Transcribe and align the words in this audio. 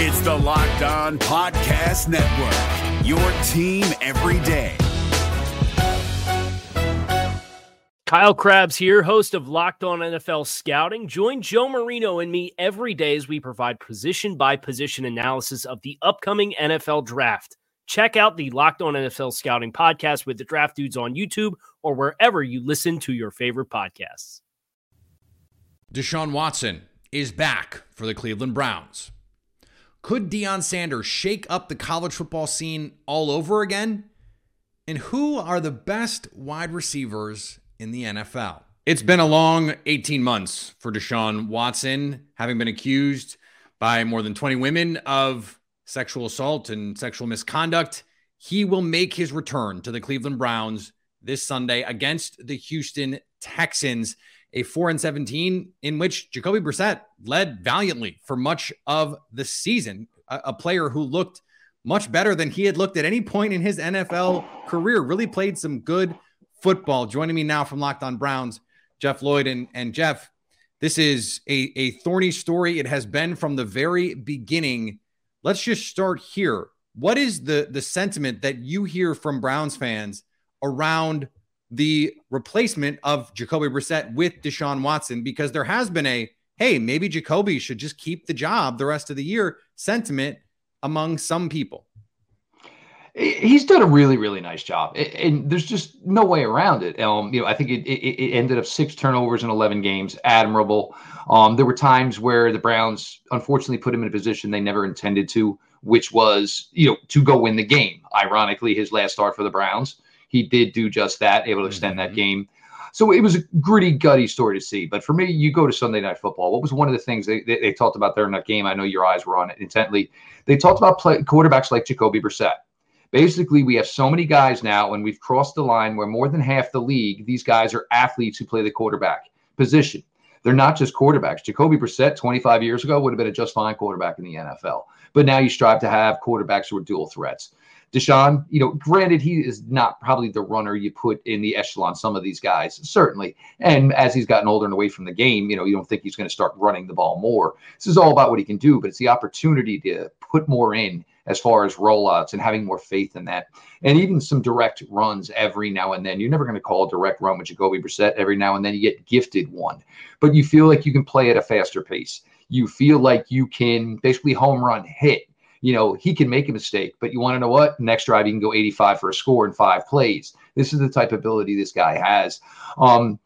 It's 0.00 0.20
the 0.20 0.32
Locked 0.32 0.82
On 0.82 1.18
Podcast 1.18 2.06
Network, 2.06 3.04
your 3.04 3.18
team 3.42 3.84
every 4.00 4.38
day. 4.46 4.76
Kyle 8.06 8.32
Crabbs 8.32 8.76
here, 8.76 9.02
host 9.02 9.34
of 9.34 9.48
Locked 9.48 9.82
On 9.82 9.98
NFL 9.98 10.46
Scouting. 10.46 11.08
Join 11.08 11.42
Joe 11.42 11.68
Marino 11.68 12.20
and 12.20 12.30
me 12.30 12.52
every 12.58 12.94
day 12.94 13.16
as 13.16 13.26
we 13.26 13.40
provide 13.40 13.80
position 13.80 14.36
by 14.36 14.54
position 14.54 15.04
analysis 15.04 15.64
of 15.64 15.80
the 15.82 15.98
upcoming 16.00 16.54
NFL 16.60 17.04
draft. 17.04 17.56
Check 17.88 18.16
out 18.16 18.36
the 18.36 18.50
Locked 18.50 18.82
On 18.82 18.94
NFL 18.94 19.32
Scouting 19.32 19.72
podcast 19.72 20.26
with 20.26 20.38
the 20.38 20.44
draft 20.44 20.76
dudes 20.76 20.96
on 20.96 21.16
YouTube 21.16 21.54
or 21.82 21.94
wherever 21.94 22.40
you 22.40 22.64
listen 22.64 23.00
to 23.00 23.12
your 23.12 23.32
favorite 23.32 23.68
podcasts. 23.68 24.42
Deshaun 25.92 26.30
Watson 26.30 26.82
is 27.10 27.32
back 27.32 27.82
for 27.90 28.06
the 28.06 28.14
Cleveland 28.14 28.54
Browns. 28.54 29.10
Could 30.08 30.30
Deion 30.30 30.62
Sanders 30.62 31.04
shake 31.04 31.46
up 31.50 31.68
the 31.68 31.74
college 31.74 32.14
football 32.14 32.46
scene 32.46 32.92
all 33.04 33.30
over 33.30 33.60
again? 33.60 34.04
And 34.86 34.96
who 34.96 35.36
are 35.36 35.60
the 35.60 35.70
best 35.70 36.28
wide 36.34 36.72
receivers 36.72 37.60
in 37.78 37.90
the 37.90 38.04
NFL? 38.04 38.62
It's 38.86 39.02
been 39.02 39.20
a 39.20 39.26
long 39.26 39.74
18 39.84 40.22
months 40.22 40.74
for 40.78 40.90
Deshaun 40.90 41.48
Watson, 41.48 42.28
having 42.36 42.56
been 42.56 42.68
accused 42.68 43.36
by 43.78 44.02
more 44.04 44.22
than 44.22 44.32
20 44.32 44.56
women 44.56 44.96
of 45.04 45.60
sexual 45.84 46.24
assault 46.24 46.70
and 46.70 46.98
sexual 46.98 47.26
misconduct. 47.26 48.02
He 48.38 48.64
will 48.64 48.80
make 48.80 49.12
his 49.12 49.30
return 49.30 49.82
to 49.82 49.92
the 49.92 50.00
Cleveland 50.00 50.38
Browns 50.38 50.94
this 51.20 51.42
Sunday 51.42 51.82
against 51.82 52.46
the 52.46 52.56
Houston 52.56 53.18
Texans 53.42 54.16
a 54.52 54.62
4 54.62 54.90
and 54.90 55.00
17 55.00 55.72
in 55.82 55.98
which 55.98 56.30
Jacoby 56.30 56.60
Brissett 56.60 57.02
led 57.24 57.60
valiantly 57.62 58.20
for 58.24 58.36
much 58.36 58.72
of 58.86 59.16
the 59.32 59.44
season, 59.44 60.08
a, 60.28 60.40
a, 60.46 60.52
player 60.52 60.88
who 60.88 61.02
looked 61.02 61.42
much 61.84 62.10
better 62.10 62.34
than 62.34 62.50
he 62.50 62.64
had 62.64 62.76
looked 62.76 62.96
at 62.96 63.04
any 63.04 63.20
point 63.20 63.52
in 63.52 63.60
his 63.60 63.78
NFL 63.78 64.66
career, 64.66 65.00
really 65.00 65.26
played 65.26 65.58
some 65.58 65.80
good 65.80 66.14
football. 66.62 67.06
Joining 67.06 67.36
me 67.36 67.44
now 67.44 67.64
from 67.64 67.80
Locked 67.80 68.02
On 68.02 68.16
Browns, 68.16 68.60
Jeff 69.00 69.22
Lloyd 69.22 69.46
and, 69.46 69.68
and 69.74 69.94
Jeff, 69.94 70.30
this 70.80 70.98
is 70.98 71.40
a, 71.48 71.72
a 71.76 71.90
thorny 72.02 72.30
story. 72.30 72.78
It 72.78 72.86
has 72.86 73.04
been 73.04 73.36
from 73.36 73.56
the 73.56 73.64
very 73.64 74.14
beginning. 74.14 75.00
Let's 75.42 75.62
just 75.62 75.86
start 75.86 76.20
here. 76.20 76.68
What 76.94 77.18
is 77.18 77.42
the 77.44 77.68
the 77.70 77.82
sentiment 77.82 78.42
that 78.42 78.58
you 78.58 78.84
hear 78.84 79.14
from 79.14 79.40
Browns 79.40 79.76
fans 79.76 80.24
around 80.62 81.28
the 81.70 82.14
replacement 82.30 82.98
of 83.02 83.32
Jacoby 83.34 83.68
Brissett 83.68 84.14
with 84.14 84.40
Deshaun 84.42 84.82
Watson 84.82 85.22
because 85.22 85.52
there 85.52 85.64
has 85.64 85.90
been 85.90 86.06
a 86.06 86.30
hey, 86.58 86.78
maybe 86.78 87.08
Jacoby 87.08 87.58
should 87.60 87.78
just 87.78 87.98
keep 87.98 88.26
the 88.26 88.34
job 88.34 88.78
the 88.78 88.86
rest 88.86 89.10
of 89.10 89.16
the 89.16 89.24
year 89.24 89.58
sentiment 89.76 90.38
among 90.82 91.16
some 91.16 91.48
people. 91.48 91.86
He's 93.14 93.64
done 93.64 93.82
a 93.82 93.86
really, 93.86 94.16
really 94.16 94.40
nice 94.40 94.62
job, 94.62 94.96
and 94.96 95.50
there's 95.50 95.66
just 95.66 96.04
no 96.06 96.24
way 96.24 96.44
around 96.44 96.84
it. 96.84 97.00
Um, 97.00 97.34
you 97.34 97.40
know, 97.40 97.46
I 97.46 97.54
think 97.54 97.70
it, 97.70 97.84
it, 97.84 98.22
it 98.22 98.32
ended 98.32 98.58
up 98.58 98.66
six 98.66 98.94
turnovers 98.94 99.42
in 99.42 99.50
11 99.50 99.82
games, 99.82 100.16
admirable. 100.22 100.94
Um, 101.28 101.56
there 101.56 101.66
were 101.66 101.74
times 101.74 102.20
where 102.20 102.52
the 102.52 102.60
Browns 102.60 103.20
unfortunately 103.32 103.78
put 103.78 103.92
him 103.92 104.02
in 104.02 104.08
a 104.08 104.12
position 104.12 104.52
they 104.52 104.60
never 104.60 104.84
intended 104.84 105.28
to, 105.30 105.58
which 105.82 106.12
was 106.12 106.68
you 106.70 106.88
know 106.88 106.96
to 107.08 107.22
go 107.22 107.38
win 107.38 107.56
the 107.56 107.64
game. 107.64 108.02
Ironically, 108.14 108.74
his 108.74 108.92
last 108.92 109.14
start 109.14 109.34
for 109.34 109.42
the 109.42 109.50
Browns 109.50 110.00
he 110.28 110.44
did 110.44 110.72
do 110.72 110.88
just 110.88 111.18
that, 111.20 111.48
able 111.48 111.62
to 111.62 111.66
extend 111.66 111.98
mm-hmm. 111.98 112.08
that 112.08 112.14
game. 112.14 112.48
So 112.92 113.12
it 113.12 113.20
was 113.20 113.36
a 113.36 113.42
gritty, 113.60 113.92
gutty 113.92 114.26
story 114.26 114.58
to 114.58 114.64
see. 114.64 114.86
But 114.86 115.04
for 115.04 115.12
me, 115.12 115.26
you 115.26 115.52
go 115.52 115.66
to 115.66 115.72
Sunday 115.72 116.00
Night 116.00 116.18
Football. 116.18 116.52
What 116.52 116.62
was 116.62 116.72
one 116.72 116.88
of 116.88 116.92
the 116.92 116.98
things 116.98 117.26
they, 117.26 117.42
they, 117.42 117.60
they 117.60 117.72
talked 117.72 117.96
about 117.96 118.14
there 118.14 118.24
in 118.24 118.32
that 118.32 118.46
game? 118.46 118.66
I 118.66 118.74
know 118.74 118.84
your 118.84 119.04
eyes 119.04 119.26
were 119.26 119.36
on 119.36 119.50
it 119.50 119.58
intently. 119.58 120.10
They 120.46 120.56
talked 120.56 120.78
about 120.78 120.98
play, 120.98 121.18
quarterbacks 121.18 121.70
like 121.70 121.84
Jacoby 121.84 122.20
Brissett. 122.20 122.54
Basically, 123.10 123.62
we 123.62 123.74
have 123.76 123.86
so 123.86 124.10
many 124.10 124.24
guys 124.26 124.62
now, 124.62 124.92
and 124.92 125.02
we've 125.02 125.20
crossed 125.20 125.54
the 125.54 125.62
line 125.62 125.96
where 125.96 126.06
more 126.06 126.28
than 126.28 126.40
half 126.40 126.72
the 126.72 126.80
league, 126.80 127.24
these 127.24 127.42
guys 127.42 127.72
are 127.72 127.86
athletes 127.90 128.38
who 128.38 128.44
play 128.44 128.62
the 128.62 128.70
quarterback 128.70 129.30
position. 129.56 130.02
They're 130.42 130.52
not 130.52 130.76
just 130.76 130.94
quarterbacks. 130.94 131.44
Jacoby 131.44 131.76
Brissett, 131.76 132.16
25 132.16 132.62
years 132.62 132.84
ago, 132.84 133.00
would 133.00 133.12
have 133.12 133.18
been 133.18 133.26
a 133.26 133.32
just 133.32 133.54
fine 133.54 133.74
quarterback 133.74 134.18
in 134.18 134.24
the 134.24 134.34
NFL. 134.34 134.84
But 135.12 135.26
now 135.26 135.38
you 135.38 135.48
strive 135.48 135.80
to 135.80 135.88
have 135.88 136.18
quarterbacks 136.24 136.68
who 136.70 136.78
are 136.78 136.82
dual 136.82 137.08
threats. 137.08 137.54
Deshaun, 137.92 138.44
you 138.50 138.60
know, 138.60 138.72
granted, 138.72 139.22
he 139.22 139.40
is 139.40 139.62
not 139.68 140.00
probably 140.00 140.28
the 140.28 140.42
runner 140.42 140.76
you 140.76 140.90
put 140.90 141.24
in 141.26 141.40
the 141.40 141.56
echelon, 141.56 141.94
some 141.94 142.16
of 142.16 142.22
these 142.22 142.38
guys, 142.38 142.78
certainly. 142.82 143.34
And 143.60 143.94
as 143.94 144.14
he's 144.14 144.26
gotten 144.26 144.48
older 144.48 144.66
and 144.66 144.74
away 144.74 144.88
from 144.88 145.06
the 145.06 145.12
game, 145.12 145.48
you 145.48 145.56
know, 145.56 145.64
you 145.64 145.74
don't 145.74 145.88
think 145.88 146.02
he's 146.02 146.16
going 146.16 146.28
to 146.28 146.32
start 146.32 146.52
running 146.56 146.86
the 146.86 146.94
ball 146.94 147.18
more. 147.18 147.54
This 147.76 147.86
is 147.86 147.96
all 147.96 148.12
about 148.12 148.30
what 148.30 148.38
he 148.38 148.44
can 148.44 148.58
do, 148.58 148.80
but 148.80 148.88
it's 148.88 148.98
the 148.98 149.08
opportunity 149.08 149.80
to 149.80 150.10
put 150.20 150.48
more 150.48 150.74
in 150.74 151.04
as 151.28 151.38
far 151.38 151.64
as 151.64 151.76
rollouts 151.76 152.32
and 152.32 152.42
having 152.42 152.64
more 152.64 152.78
faith 152.78 153.14
in 153.14 153.24
that. 153.26 153.48
And 153.82 153.98
even 153.98 154.20
some 154.20 154.42
direct 154.42 154.82
runs 154.90 155.30
every 155.30 155.70
now 155.70 155.92
and 155.92 156.04
then. 156.04 156.20
You're 156.20 156.30
never 156.30 156.44
going 156.44 156.54
to 156.54 156.60
call 156.60 156.86
a 156.86 156.90
direct 156.90 157.20
run 157.20 157.38
with 157.38 157.46
Jacoby 157.46 157.80
Brissett. 157.80 158.14
Every 158.14 158.36
now 158.36 158.56
and 158.56 158.64
then 158.64 158.74
you 158.74 158.80
get 158.80 159.06
gifted 159.06 159.50
one, 159.52 159.82
but 160.20 160.34
you 160.34 160.42
feel 160.42 160.66
like 160.66 160.84
you 160.84 160.92
can 160.92 161.04
play 161.04 161.30
at 161.30 161.36
a 161.36 161.42
faster 161.42 161.82
pace. 161.82 162.22
You 162.48 162.66
feel 162.66 162.98
like 162.98 163.26
you 163.28 163.46
can 163.46 163.96
basically 163.96 164.32
home 164.32 164.64
run 164.64 164.84
hit 164.84 165.27
you 165.60 165.72
know, 165.72 165.94
he 165.94 166.14
can 166.14 166.28
make 166.28 166.48
a 166.48 166.52
mistake, 166.52 166.94
but 167.00 167.12
you 167.12 167.20
want 167.20 167.34
to 167.34 167.40
know 167.40 167.48
what? 167.48 167.78
Next 167.80 168.04
drive, 168.04 168.26
he 168.26 168.32
can 168.32 168.40
go 168.40 168.54
85 168.54 169.00
for 169.00 169.10
a 169.10 169.14
score 169.14 169.46
in 169.46 169.52
five 169.52 169.86
plays. 169.86 170.34
This 170.54 170.72
is 170.72 170.78
the 170.78 170.88
type 170.88 171.12
of 171.12 171.18
ability 171.18 171.56
this 171.56 171.72
guy 171.72 171.96
has. 171.96 172.40
Um, 172.76 173.18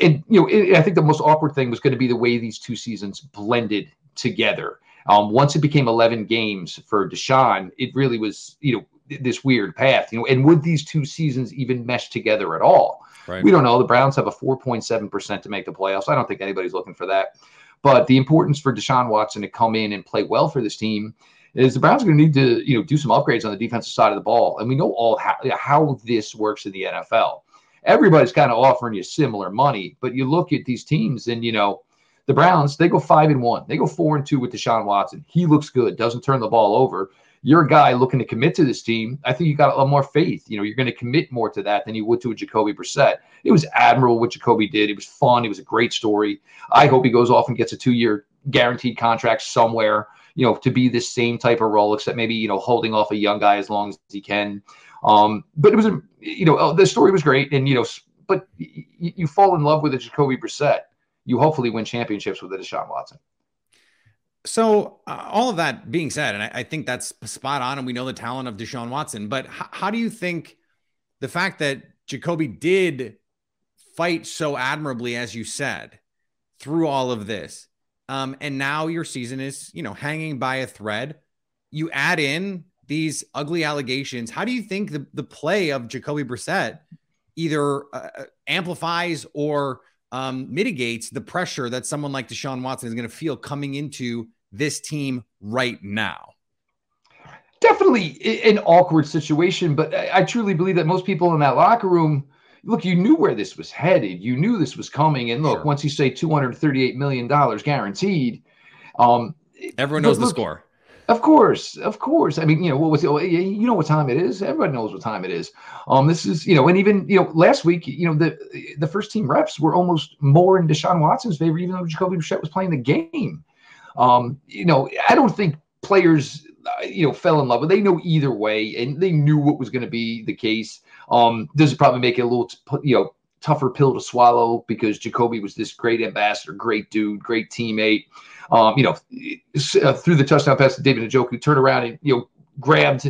and, 0.00 0.22
you 0.28 0.40
know, 0.40 0.46
it, 0.46 0.76
I 0.76 0.82
think 0.82 0.94
the 0.94 1.02
most 1.02 1.20
awkward 1.20 1.54
thing 1.54 1.70
was 1.70 1.80
going 1.80 1.92
to 1.92 1.98
be 1.98 2.06
the 2.06 2.16
way 2.16 2.38
these 2.38 2.58
two 2.58 2.76
seasons 2.76 3.20
blended 3.20 3.90
together. 4.14 4.78
Um, 5.06 5.30
once 5.30 5.54
it 5.56 5.60
became 5.60 5.88
11 5.88 6.24
games 6.24 6.80
for 6.86 7.08
Deshaun, 7.08 7.70
it 7.76 7.94
really 7.94 8.18
was, 8.18 8.56
you 8.60 8.76
know, 8.76 9.18
this 9.20 9.44
weird 9.44 9.76
path, 9.76 10.12
you 10.12 10.18
know, 10.18 10.26
and 10.26 10.44
would 10.44 10.62
these 10.62 10.82
two 10.84 11.04
seasons 11.04 11.52
even 11.52 11.84
mesh 11.84 12.08
together 12.08 12.54
at 12.56 12.62
all? 12.62 13.04
Right. 13.26 13.44
We 13.44 13.50
don't 13.50 13.64
know. 13.64 13.78
The 13.78 13.84
Browns 13.84 14.16
have 14.16 14.26
a 14.26 14.30
4.7% 14.30 15.42
to 15.42 15.48
make 15.48 15.66
the 15.66 15.72
playoffs. 15.72 16.08
I 16.08 16.14
don't 16.14 16.26
think 16.26 16.40
anybody's 16.40 16.72
looking 16.72 16.94
for 16.94 17.06
that. 17.06 17.36
But 17.82 18.06
the 18.06 18.16
importance 18.16 18.58
for 18.58 18.72
Deshaun 18.72 19.08
Watson 19.08 19.42
to 19.42 19.48
come 19.48 19.74
in 19.74 19.92
and 19.92 20.06
play 20.06 20.22
well 20.22 20.48
for 20.48 20.62
this 20.62 20.76
team 20.76 21.14
is 21.54 21.74
the 21.74 21.80
Browns 21.80 22.02
are 22.02 22.06
going 22.06 22.18
to 22.18 22.24
need 22.24 22.34
to 22.34 22.68
you 22.68 22.78
know 22.78 22.84
do 22.84 22.96
some 22.96 23.10
upgrades 23.10 23.44
on 23.44 23.50
the 23.50 23.56
defensive 23.56 23.92
side 23.92 24.10
of 24.10 24.16
the 24.16 24.22
ball, 24.22 24.58
and 24.58 24.68
we 24.68 24.74
know 24.74 24.92
all 24.92 25.16
how, 25.18 25.36
how 25.58 25.98
this 26.04 26.34
works 26.34 26.66
in 26.66 26.72
the 26.72 26.84
NFL. 26.84 27.42
Everybody's 27.84 28.32
kind 28.32 28.50
of 28.50 28.58
offering 28.58 28.94
you 28.94 29.02
similar 29.02 29.50
money, 29.50 29.96
but 30.00 30.14
you 30.14 30.28
look 30.28 30.52
at 30.52 30.64
these 30.64 30.84
teams, 30.84 31.28
and 31.28 31.44
you 31.44 31.52
know 31.52 31.82
the 32.26 32.34
Browns 32.34 32.76
they 32.76 32.88
go 32.88 32.98
five 32.98 33.30
and 33.30 33.42
one, 33.42 33.64
they 33.68 33.76
go 33.76 33.86
four 33.86 34.16
and 34.16 34.26
two 34.26 34.40
with 34.40 34.52
Deshaun 34.52 34.84
Watson. 34.84 35.24
He 35.28 35.46
looks 35.46 35.70
good, 35.70 35.96
doesn't 35.96 36.22
turn 36.22 36.40
the 36.40 36.48
ball 36.48 36.76
over. 36.76 37.10
You're 37.46 37.66
a 37.66 37.68
guy 37.68 37.92
looking 37.92 38.18
to 38.20 38.24
commit 38.24 38.54
to 38.54 38.64
this 38.64 38.82
team. 38.82 39.18
I 39.24 39.34
think 39.34 39.48
you 39.48 39.54
got 39.54 39.74
a 39.74 39.76
lot 39.76 39.90
more 39.90 40.02
faith. 40.02 40.46
You 40.48 40.56
know, 40.56 40.62
you're 40.62 40.74
going 40.74 40.86
to 40.86 40.92
commit 40.94 41.30
more 41.30 41.50
to 41.50 41.62
that 41.62 41.84
than 41.84 41.94
you 41.94 42.06
would 42.06 42.22
to 42.22 42.30
a 42.30 42.34
Jacoby 42.34 42.72
Brissett. 42.72 43.16
It 43.44 43.52
was 43.52 43.66
admirable 43.74 44.18
what 44.18 44.30
Jacoby 44.30 44.66
did. 44.66 44.88
It 44.88 44.96
was 44.96 45.04
fun. 45.04 45.44
It 45.44 45.50
was 45.50 45.58
a 45.58 45.62
great 45.62 45.92
story. 45.92 46.40
I 46.72 46.86
hope 46.86 47.04
he 47.04 47.10
goes 47.10 47.28
off 47.28 47.48
and 47.48 47.56
gets 47.56 47.74
a 47.74 47.76
two 47.76 47.92
year 47.92 48.24
guaranteed 48.50 48.96
contract 48.96 49.42
somewhere 49.42 50.08
you 50.34 50.44
know, 50.44 50.56
to 50.56 50.70
be 50.70 50.88
the 50.88 51.00
same 51.00 51.38
type 51.38 51.60
of 51.60 51.70
role, 51.70 51.94
except 51.94 52.16
maybe, 52.16 52.34
you 52.34 52.48
know, 52.48 52.58
holding 52.58 52.92
off 52.92 53.10
a 53.10 53.16
young 53.16 53.38
guy 53.38 53.56
as 53.56 53.70
long 53.70 53.90
as 53.90 53.98
he 54.08 54.20
can. 54.20 54.62
Um, 55.04 55.44
but 55.56 55.72
it 55.72 55.76
was, 55.76 55.86
you 56.18 56.44
know, 56.44 56.72
the 56.72 56.86
story 56.86 57.12
was 57.12 57.22
great. 57.22 57.52
And, 57.52 57.68
you 57.68 57.74
know, 57.74 57.86
but 58.26 58.48
you, 58.56 58.84
you 58.98 59.26
fall 59.26 59.54
in 59.54 59.62
love 59.62 59.82
with 59.82 59.94
a 59.94 59.98
Jacoby 59.98 60.36
Brissett. 60.36 60.80
You 61.24 61.38
hopefully 61.38 61.70
win 61.70 61.84
championships 61.84 62.42
with 62.42 62.52
a 62.52 62.56
Deshaun 62.56 62.88
Watson. 62.88 63.18
So, 64.46 65.00
uh, 65.06 65.28
all 65.30 65.48
of 65.48 65.56
that 65.56 65.90
being 65.90 66.10
said, 66.10 66.34
and 66.34 66.44
I, 66.44 66.50
I, 66.52 66.62
think 66.64 66.84
that's 66.84 67.14
spot 67.24 67.62
on, 67.62 67.78
and 67.78 67.86
we 67.86 67.94
know 67.94 68.04
the 68.04 68.12
talent 68.12 68.46
of 68.46 68.58
Deshaun 68.58 68.90
Watson, 68.90 69.28
but 69.28 69.46
h- 69.46 69.68
how 69.70 69.90
do 69.90 69.96
you 69.96 70.10
think 70.10 70.58
the 71.20 71.28
fact 71.28 71.60
that 71.60 71.82
Jacoby 72.06 72.46
did 72.46 73.16
fight 73.96 74.26
so 74.26 74.58
admirably, 74.58 75.16
as 75.16 75.34
you 75.34 75.44
said, 75.44 75.98
through 76.58 76.88
all 76.88 77.10
of 77.10 77.26
this, 77.26 77.68
um, 78.08 78.36
and 78.40 78.58
now 78.58 78.86
your 78.86 79.04
season 79.04 79.40
is, 79.40 79.70
you 79.74 79.82
know, 79.82 79.94
hanging 79.94 80.38
by 80.38 80.56
a 80.56 80.66
thread. 80.66 81.16
You 81.70 81.90
add 81.90 82.20
in 82.20 82.64
these 82.86 83.24
ugly 83.34 83.64
allegations. 83.64 84.30
How 84.30 84.44
do 84.44 84.52
you 84.52 84.62
think 84.62 84.90
the, 84.90 85.06
the 85.14 85.22
play 85.22 85.70
of 85.70 85.88
Jacoby 85.88 86.24
Brissett 86.24 86.80
either 87.36 87.84
uh, 87.94 88.08
uh, 88.18 88.24
amplifies 88.46 89.26
or 89.34 89.80
um, 90.12 90.52
mitigates 90.52 91.10
the 91.10 91.20
pressure 91.20 91.68
that 91.70 91.86
someone 91.86 92.12
like 92.12 92.28
Deshaun 92.28 92.62
Watson 92.62 92.88
is 92.88 92.94
going 92.94 93.08
to 93.08 93.14
feel 93.14 93.36
coming 93.36 93.74
into 93.74 94.28
this 94.52 94.80
team 94.80 95.24
right 95.40 95.82
now? 95.82 96.30
Definitely 97.60 98.42
an 98.44 98.58
awkward 98.58 99.06
situation, 99.06 99.74
but 99.74 99.94
I, 99.94 100.18
I 100.18 100.24
truly 100.24 100.54
believe 100.54 100.76
that 100.76 100.86
most 100.86 101.06
people 101.06 101.32
in 101.32 101.40
that 101.40 101.56
locker 101.56 101.88
room 101.88 102.28
look, 102.64 102.84
you 102.84 102.94
knew 102.94 103.14
where 103.16 103.34
this 103.34 103.56
was 103.56 103.70
headed. 103.70 104.20
You 104.20 104.36
knew 104.36 104.58
this 104.58 104.76
was 104.76 104.88
coming. 104.88 105.30
And 105.30 105.42
look, 105.42 105.58
sure. 105.58 105.64
once 105.64 105.84
you 105.84 105.90
say 105.90 106.10
$238 106.10 106.94
million 106.96 107.26
guaranteed, 107.26 108.42
um, 108.98 109.34
everyone 109.78 110.02
knows 110.02 110.18
look, 110.18 110.28
the 110.28 110.30
score. 110.30 110.64
Of 111.08 111.20
course, 111.20 111.76
of 111.76 111.98
course. 111.98 112.38
I 112.38 112.46
mean, 112.46 112.62
you 112.62 112.70
know, 112.70 112.78
what 112.78 112.90
was 112.90 113.04
it? 113.04 113.10
You 113.10 113.66
know 113.66 113.74
what 113.74 113.86
time 113.86 114.08
it 114.08 114.16
is. 114.16 114.42
Everybody 114.42 114.72
knows 114.72 114.90
what 114.90 115.02
time 115.02 115.24
it 115.24 115.30
is. 115.30 115.52
Um, 115.86 116.06
this 116.06 116.24
is, 116.24 116.46
you 116.46 116.54
know, 116.54 116.66
and 116.68 116.78
even 116.78 117.06
you 117.06 117.16
know, 117.16 117.30
last 117.34 117.64
week, 117.64 117.86
you 117.86 118.06
know, 118.06 118.14
the 118.14 118.38
the 118.78 118.86
first 118.86 119.12
team 119.12 119.30
reps 119.30 119.60
were 119.60 119.74
almost 119.74 120.16
more 120.20 120.58
in 120.58 120.66
Deshaun 120.66 121.00
Watson's 121.00 121.36
favor, 121.36 121.58
even 121.58 121.74
though 121.74 121.84
Jacoby 121.84 122.16
Brissett 122.16 122.40
was 122.40 122.48
playing 122.48 122.70
the 122.70 122.78
game. 122.78 123.44
Um, 123.96 124.40
you 124.46 124.64
know, 124.64 124.88
I 125.06 125.14
don't 125.14 125.34
think 125.36 125.56
players, 125.82 126.46
uh, 126.64 126.86
you 126.86 127.06
know, 127.06 127.12
fell 127.12 127.40
in 127.40 127.48
love 127.48 127.60
but 127.60 127.68
They 127.68 127.82
know 127.82 128.00
either 128.02 128.32
way, 128.32 128.74
and 128.76 128.98
they 128.98 129.12
knew 129.12 129.36
what 129.36 129.58
was 129.58 129.68
going 129.68 129.84
to 129.84 129.90
be 129.90 130.24
the 130.24 130.34
case. 130.34 130.80
Um, 131.10 131.48
does 131.56 131.72
it 131.72 131.78
probably 131.78 132.00
make 132.00 132.18
it 132.18 132.22
a 132.22 132.26
little, 132.26 132.50
you 132.82 132.94
know, 132.94 133.14
tougher 133.44 133.68
pill 133.68 133.92
to 133.92 134.00
swallow 134.00 134.64
because 134.68 134.98
Jacoby 134.98 135.38
was 135.38 135.54
this 135.54 135.72
great 135.74 136.00
ambassador, 136.00 136.52
great 136.52 136.90
dude, 136.90 137.22
great 137.22 137.50
teammate. 137.50 138.06
Um, 138.50 138.74
you 138.76 138.84
know, 138.84 138.96
uh, 139.82 139.92
through 139.92 140.16
the 140.16 140.24
touchdown 140.24 140.56
pass 140.56 140.76
to 140.76 140.82
David 140.82 141.08
Njoku, 141.10 141.40
turned 141.40 141.58
around 141.58 141.84
and 141.84 141.98
you 142.02 142.16
know 142.16 142.28
grabbed, 142.60 143.04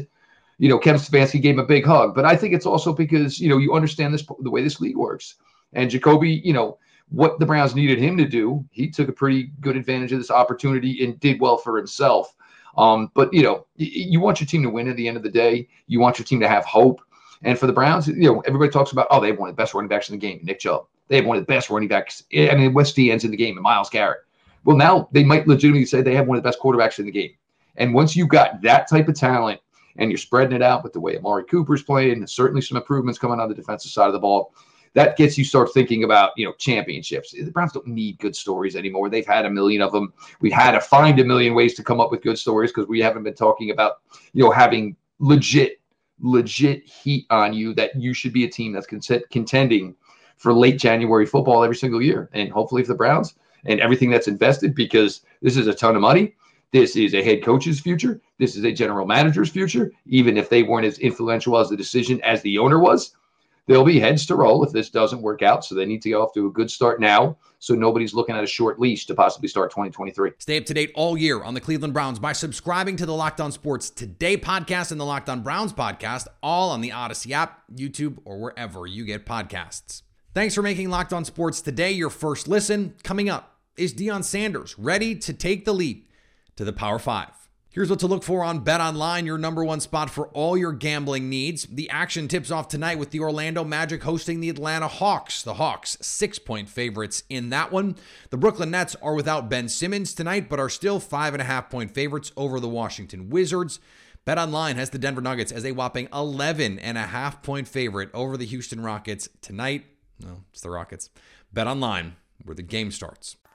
you 0.58 0.68
know, 0.68 0.78
Kevin 0.78 1.00
Stefanski 1.00 1.40
gave 1.40 1.54
him 1.54 1.60
a 1.60 1.66
big 1.66 1.84
hug. 1.84 2.14
But 2.14 2.24
I 2.24 2.36
think 2.36 2.54
it's 2.54 2.66
also 2.66 2.92
because 2.92 3.38
you 3.38 3.48
know 3.48 3.58
you 3.58 3.74
understand 3.74 4.12
this 4.12 4.26
the 4.40 4.50
way 4.50 4.62
this 4.62 4.80
league 4.80 4.96
works, 4.96 5.36
and 5.72 5.88
Jacoby, 5.90 6.42
you 6.44 6.52
know, 6.52 6.78
what 7.10 7.38
the 7.38 7.46
Browns 7.46 7.74
needed 7.74 7.98
him 7.98 8.16
to 8.16 8.26
do, 8.26 8.64
he 8.70 8.90
took 8.90 9.08
a 9.08 9.12
pretty 9.12 9.50
good 9.60 9.76
advantage 9.76 10.12
of 10.12 10.18
this 10.18 10.30
opportunity 10.30 11.04
and 11.04 11.18
did 11.20 11.40
well 11.40 11.58
for 11.58 11.76
himself. 11.76 12.34
Um, 12.76 13.10
but 13.14 13.32
you 13.32 13.42
know, 13.42 13.66
you 13.76 14.18
want 14.20 14.40
your 14.40 14.48
team 14.48 14.62
to 14.64 14.70
win 14.70 14.88
at 14.88 14.96
the 14.96 15.06
end 15.06 15.16
of 15.16 15.22
the 15.22 15.30
day. 15.30 15.68
You 15.86 16.00
want 16.00 16.18
your 16.18 16.26
team 16.26 16.40
to 16.40 16.48
have 16.48 16.64
hope. 16.64 17.00
And 17.44 17.58
for 17.58 17.66
the 17.66 17.72
Browns, 17.72 18.08
you 18.08 18.32
know, 18.32 18.40
everybody 18.40 18.70
talks 18.70 18.92
about, 18.92 19.06
oh, 19.10 19.20
they 19.20 19.28
have 19.28 19.38
one 19.38 19.50
of 19.50 19.56
the 19.56 19.62
best 19.62 19.74
running 19.74 19.88
backs 19.88 20.08
in 20.08 20.14
the 20.14 20.26
game, 20.26 20.40
Nick 20.42 20.60
Chubb. 20.60 20.86
They 21.08 21.16
have 21.16 21.26
one 21.26 21.36
of 21.36 21.42
the 21.42 21.52
best 21.52 21.68
running 21.68 21.88
backs. 21.88 22.24
I 22.34 22.54
mean, 22.54 22.72
West 22.72 22.98
ends 22.98 23.24
in 23.24 23.30
the 23.30 23.36
game, 23.36 23.56
and 23.56 23.62
Myles 23.62 23.90
Garrett. 23.90 24.20
Well, 24.64 24.76
now 24.76 25.08
they 25.12 25.22
might 25.22 25.46
legitimately 25.46 25.84
say 25.84 26.00
they 26.00 26.14
have 26.14 26.26
one 26.26 26.38
of 26.38 26.42
the 26.42 26.48
best 26.48 26.58
quarterbacks 26.58 26.98
in 26.98 27.04
the 27.04 27.12
game. 27.12 27.32
And 27.76 27.92
once 27.92 28.16
you've 28.16 28.28
got 28.28 28.62
that 28.62 28.88
type 28.88 29.08
of 29.08 29.14
talent 29.14 29.60
and 29.96 30.10
you're 30.10 30.18
spreading 30.18 30.56
it 30.56 30.62
out 30.62 30.82
with 30.82 30.94
the 30.94 31.00
way 31.00 31.18
Amari 31.18 31.44
Cooper's 31.44 31.82
playing, 31.82 32.26
certainly 32.26 32.62
some 32.62 32.78
improvements 32.78 33.18
coming 33.18 33.40
on 33.40 33.48
the 33.48 33.54
defensive 33.54 33.90
side 33.90 34.06
of 34.06 34.14
the 34.14 34.18
ball, 34.18 34.54
that 34.94 35.16
gets 35.16 35.36
you 35.36 35.44
start 35.44 35.72
thinking 35.74 36.04
about 36.04 36.30
you 36.36 36.46
know 36.46 36.52
championships. 36.54 37.32
The 37.32 37.50
Browns 37.50 37.72
don't 37.72 37.86
need 37.86 38.18
good 38.20 38.34
stories 38.34 38.76
anymore. 38.76 39.10
They've 39.10 39.26
had 39.26 39.44
a 39.44 39.50
million 39.50 39.82
of 39.82 39.92
them. 39.92 40.12
We've 40.40 40.52
had 40.52 40.72
to 40.72 40.80
find 40.80 41.18
a 41.18 41.24
million 41.24 41.54
ways 41.54 41.74
to 41.74 41.82
come 41.82 42.00
up 42.00 42.10
with 42.10 42.22
good 42.22 42.38
stories 42.38 42.70
because 42.70 42.88
we 42.88 43.00
haven't 43.00 43.24
been 43.24 43.34
talking 43.34 43.70
about 43.70 43.98
you 44.32 44.44
know 44.44 44.50
having 44.50 44.96
legit 45.18 45.80
legit 46.20 46.86
heat 46.86 47.26
on 47.30 47.52
you 47.52 47.74
that 47.74 47.94
you 47.96 48.14
should 48.14 48.32
be 48.32 48.44
a 48.44 48.48
team 48.48 48.72
that's 48.72 48.86
contending 49.30 49.94
for 50.36 50.52
late 50.52 50.78
January 50.78 51.26
football 51.26 51.62
every 51.64 51.76
single 51.76 52.02
year. 52.02 52.30
And 52.32 52.50
hopefully, 52.50 52.82
if 52.82 52.88
the 52.88 52.94
Browns 52.94 53.34
and 53.64 53.80
everything 53.80 54.10
that's 54.10 54.28
invested, 54.28 54.74
because 54.74 55.22
this 55.42 55.56
is 55.56 55.66
a 55.66 55.74
ton 55.74 55.96
of 55.96 56.02
money. 56.02 56.34
This 56.72 56.96
is 56.96 57.14
a 57.14 57.22
head 57.22 57.44
coach's 57.44 57.78
future. 57.78 58.20
This 58.38 58.56
is 58.56 58.64
a 58.64 58.72
general 58.72 59.06
manager's 59.06 59.48
future. 59.48 59.92
Even 60.06 60.36
if 60.36 60.48
they 60.48 60.64
weren't 60.64 60.86
as 60.86 60.98
influential 60.98 61.56
as 61.56 61.68
the 61.68 61.76
decision 61.76 62.20
as 62.22 62.42
the 62.42 62.58
owner 62.58 62.80
was, 62.80 63.14
there'll 63.66 63.84
be 63.84 63.98
heads 63.98 64.26
to 64.26 64.36
roll 64.36 64.64
if 64.64 64.72
this 64.72 64.90
doesn't 64.90 65.22
work 65.22 65.42
out. 65.42 65.64
So 65.64 65.74
they 65.74 65.86
need 65.86 66.02
to 66.02 66.10
go 66.10 66.22
off 66.22 66.34
to 66.34 66.46
a 66.46 66.50
good 66.50 66.70
start 66.70 67.00
now. 67.00 67.36
So 67.58 67.74
nobody's 67.74 68.12
looking 68.12 68.36
at 68.36 68.44
a 68.44 68.46
short 68.46 68.78
leash 68.78 69.06
to 69.06 69.14
possibly 69.14 69.48
start 69.48 69.70
2023. 69.70 70.32
Stay 70.38 70.58
up 70.58 70.66
to 70.66 70.74
date 70.74 70.92
all 70.94 71.16
year 71.16 71.42
on 71.42 71.54
the 71.54 71.60
Cleveland 71.60 71.94
Browns 71.94 72.18
by 72.18 72.32
subscribing 72.32 72.96
to 72.96 73.06
the 73.06 73.14
Locked 73.14 73.40
On 73.40 73.50
Sports 73.50 73.88
Today 73.88 74.36
podcast 74.36 74.90
and 74.90 75.00
the 75.00 75.04
Locked 75.04 75.30
On 75.30 75.42
Browns 75.42 75.72
podcast, 75.72 76.26
all 76.42 76.70
on 76.70 76.82
the 76.82 76.92
Odyssey 76.92 77.32
app, 77.32 77.62
YouTube, 77.74 78.18
or 78.24 78.38
wherever 78.38 78.86
you 78.86 79.04
get 79.04 79.24
podcasts. 79.24 80.02
Thanks 80.34 80.54
for 80.54 80.62
making 80.62 80.90
Locked 80.90 81.12
On 81.12 81.24
Sports 81.24 81.62
Today 81.62 81.92
your 81.92 82.10
first 82.10 82.48
listen. 82.48 82.94
Coming 83.02 83.30
up 83.30 83.58
is 83.76 83.94
Deion 83.94 84.24
Sanders 84.24 84.78
ready 84.78 85.14
to 85.14 85.32
take 85.32 85.64
the 85.64 85.72
leap 85.72 86.10
to 86.56 86.64
the 86.64 86.72
Power 86.72 86.98
Five. 86.98 87.43
Here's 87.74 87.90
what 87.90 87.98
to 87.98 88.06
look 88.06 88.22
for 88.22 88.44
on 88.44 88.60
Bet 88.60 88.80
Online, 88.80 89.26
your 89.26 89.36
number 89.36 89.64
one 89.64 89.80
spot 89.80 90.08
for 90.08 90.28
all 90.28 90.56
your 90.56 90.70
gambling 90.70 91.28
needs. 91.28 91.64
The 91.64 91.90
action 91.90 92.28
tips 92.28 92.52
off 92.52 92.68
tonight 92.68 93.00
with 93.00 93.10
the 93.10 93.18
Orlando 93.18 93.64
Magic 93.64 94.04
hosting 94.04 94.38
the 94.38 94.48
Atlanta 94.48 94.86
Hawks. 94.86 95.42
The 95.42 95.54
Hawks, 95.54 95.98
six 96.00 96.38
point 96.38 96.68
favorites 96.68 97.24
in 97.28 97.50
that 97.50 97.72
one. 97.72 97.96
The 98.30 98.36
Brooklyn 98.36 98.70
Nets 98.70 98.94
are 99.02 99.16
without 99.16 99.48
Ben 99.48 99.68
Simmons 99.68 100.14
tonight, 100.14 100.48
but 100.48 100.60
are 100.60 100.68
still 100.68 101.00
five 101.00 101.34
and 101.34 101.40
a 101.40 101.46
half 101.46 101.68
point 101.68 101.92
favorites 101.92 102.30
over 102.36 102.60
the 102.60 102.68
Washington 102.68 103.28
Wizards. 103.28 103.80
Bet 104.24 104.38
Online 104.38 104.76
has 104.76 104.90
the 104.90 104.98
Denver 104.98 105.20
Nuggets 105.20 105.50
as 105.50 105.64
a 105.64 105.72
whopping 105.72 106.06
11 106.14 106.78
and 106.78 106.96
a 106.96 107.08
half 107.08 107.42
point 107.42 107.66
favorite 107.66 108.08
over 108.14 108.36
the 108.36 108.46
Houston 108.46 108.82
Rockets 108.82 109.28
tonight. 109.42 109.84
No, 110.20 110.44
it's 110.52 110.60
the 110.60 110.70
Rockets. 110.70 111.10
Bet 111.52 111.66
Online, 111.66 112.14
where 112.44 112.54
the 112.54 112.62
game 112.62 112.92
starts. 112.92 113.34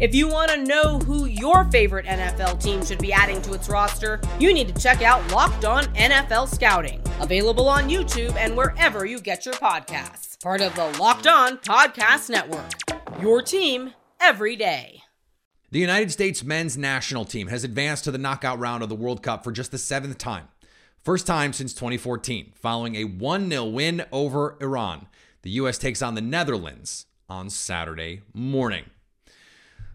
If 0.00 0.14
you 0.14 0.28
want 0.28 0.50
to 0.50 0.64
know 0.64 0.98
who 1.00 1.26
your 1.26 1.64
favorite 1.64 2.06
NFL 2.06 2.62
team 2.62 2.82
should 2.82 3.00
be 3.00 3.12
adding 3.12 3.42
to 3.42 3.52
its 3.52 3.68
roster, 3.68 4.18
you 4.38 4.54
need 4.54 4.74
to 4.74 4.82
check 4.82 5.02
out 5.02 5.30
Locked 5.30 5.66
On 5.66 5.84
NFL 5.94 6.48
Scouting, 6.48 7.02
available 7.20 7.68
on 7.68 7.90
YouTube 7.90 8.34
and 8.36 8.56
wherever 8.56 9.04
you 9.04 9.20
get 9.20 9.44
your 9.44 9.56
podcasts. 9.56 10.40
Part 10.42 10.62
of 10.62 10.74
the 10.74 10.86
Locked 10.98 11.26
On 11.26 11.58
Podcast 11.58 12.30
Network. 12.30 12.70
Your 13.20 13.42
team 13.42 13.92
every 14.18 14.56
day. 14.56 15.02
The 15.70 15.80
United 15.80 16.10
States 16.10 16.42
men's 16.42 16.78
national 16.78 17.26
team 17.26 17.48
has 17.48 17.62
advanced 17.62 18.04
to 18.04 18.10
the 18.10 18.16
knockout 18.16 18.58
round 18.58 18.82
of 18.82 18.88
the 18.88 18.94
World 18.94 19.22
Cup 19.22 19.44
for 19.44 19.52
just 19.52 19.70
the 19.70 19.76
seventh 19.76 20.16
time. 20.16 20.48
First 21.04 21.26
time 21.26 21.52
since 21.52 21.74
2014, 21.74 22.54
following 22.54 22.96
a 22.96 23.04
1 23.04 23.50
0 23.50 23.64
win 23.66 24.06
over 24.10 24.56
Iran. 24.62 25.08
The 25.42 25.50
U.S. 25.50 25.76
takes 25.76 26.00
on 26.00 26.14
the 26.14 26.22
Netherlands 26.22 27.04
on 27.28 27.50
Saturday 27.50 28.22
morning. 28.32 28.86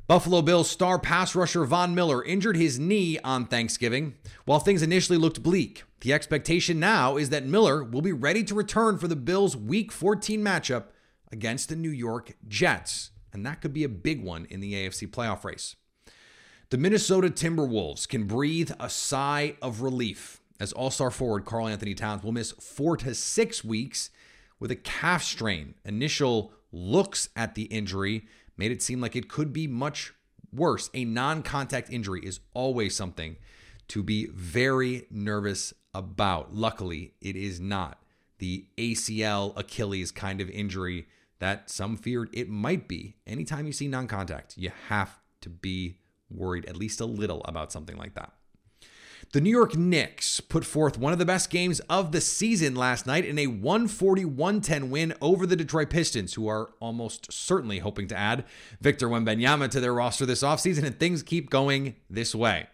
Buffalo 0.08 0.44
Bills 0.44 0.70
star 0.70 1.00
pass 1.00 1.34
rusher 1.34 1.66
Von 1.66 1.96
Miller 1.96 2.24
injured 2.24 2.58
his 2.58 2.78
knee 2.78 3.18
on 3.24 3.48
Thanksgiving. 3.48 4.14
While 4.46 4.60
things 4.60 4.84
initially 4.84 5.18
looked 5.18 5.42
bleak, 5.42 5.84
the 6.02 6.14
expectation 6.14 6.80
now 6.80 7.18
is 7.18 7.32
that 7.32 7.48
Miller 7.48 7.84
will 7.84 8.04
be 8.04 8.12
ready 8.12 8.44
to 8.44 8.54
return 8.54 9.00
for 9.00 9.08
the 9.08 9.16
Bills' 9.16 9.58
Week 9.58 9.92
14 9.92 10.44
matchup 10.44 10.90
against 11.32 11.70
the 11.70 11.76
New 11.76 11.90
York 11.90 12.34
Jets, 12.48 13.10
and 13.34 13.44
that 13.48 13.62
could 13.62 13.74
be 13.74 13.84
a 13.84 13.90
big 13.90 14.24
one 14.24 14.46
in 14.52 14.60
the 14.60 14.74
AFC 14.74 15.10
playoff 15.10 15.44
race. 15.44 15.76
The 16.70 16.78
Minnesota 16.78 17.30
Timberwolves 17.30 18.08
can 18.08 18.26
breathe 18.26 18.74
a 18.80 18.92
sigh 18.92 19.56
of 19.60 19.82
relief 19.82 20.40
as 20.60 20.72
All 20.72 20.92
Star 20.92 21.10
forward 21.10 21.46
Karl-Anthony 21.46 21.96
Towns 21.96 22.24
will 22.24 22.32
miss 22.32 22.52
four 22.52 22.96
to 22.98 23.16
six 23.16 23.64
weeks 23.64 24.12
with 24.60 24.70
a 24.70 24.76
calf 24.76 25.24
strain. 25.24 25.74
Initial 25.84 26.54
looks 26.72 27.30
at 27.36 27.56
the 27.56 27.64
injury 27.64 28.28
made 28.58 28.72
it 28.72 28.82
seem 28.82 29.02
like 29.02 29.16
it 29.16 29.30
could 29.30 29.54
be 29.54 29.68
much 29.68 30.14
worse. 30.52 30.90
A 30.94 31.06
non 31.06 31.44
contact 31.44 31.92
injury 31.92 32.22
is 32.24 32.40
always 32.54 32.96
something 32.96 33.38
to 33.90 34.04
be 34.04 34.28
very 34.28 35.08
nervous 35.10 35.74
about. 35.94 36.54
Luckily, 36.54 37.14
it 37.22 37.36
is 37.36 37.60
not 37.60 38.00
the 38.38 38.66
ACL, 38.78 39.54
Achilles 39.56 40.12
kind 40.12 40.42
of 40.42 40.50
injury 40.50 41.08
that 41.40 41.70
some 41.70 41.98
feared 41.98 42.30
it 42.34 42.50
might 42.50 42.88
be. 42.88 43.16
Anytime 43.28 43.68
you 43.68 43.74
see 43.74 43.88
non 43.88 44.08
contact, 44.08 44.58
you 44.58 44.72
have 44.88 45.20
to 45.42 45.50
be 45.50 46.00
worried 46.30 46.66
at 46.66 46.76
least 46.76 47.02
a 47.02 47.06
little 47.06 47.42
about 47.46 47.72
something 47.72 47.98
like 47.98 48.16
that. 48.16 48.34
The 49.36 49.42
New 49.42 49.50
York 49.50 49.76
Knicks 49.76 50.40
put 50.40 50.64
forth 50.64 50.98
one 50.98 51.12
of 51.12 51.20
the 51.20 51.26
best 51.26 51.50
games 51.50 51.82
of 51.90 52.14
the 52.14 52.22
season 52.22 52.74
last 52.74 53.06
night 53.06 53.26
in 53.26 53.38
a 53.38 53.48
140 53.48 54.24
110 54.24 54.90
win 54.90 55.14
over 55.20 55.46
the 55.46 55.58
Detroit 55.58 55.90
Pistons, 55.90 56.36
who 56.36 56.48
are 56.48 56.70
almost 56.80 57.34
certainly 57.34 57.80
hoping 57.80 58.08
to 58.08 58.18
add 58.18 58.46
Victor 58.80 59.10
Wembanyama 59.10 59.70
to 59.72 59.82
their 59.82 59.94
roster 59.94 60.26
this 60.26 60.42
offseason, 60.42 60.86
and 60.86 60.98
things 60.98 61.22
keep 61.22 61.50
going 61.50 61.98
this 62.10 62.34
way. 62.34 62.68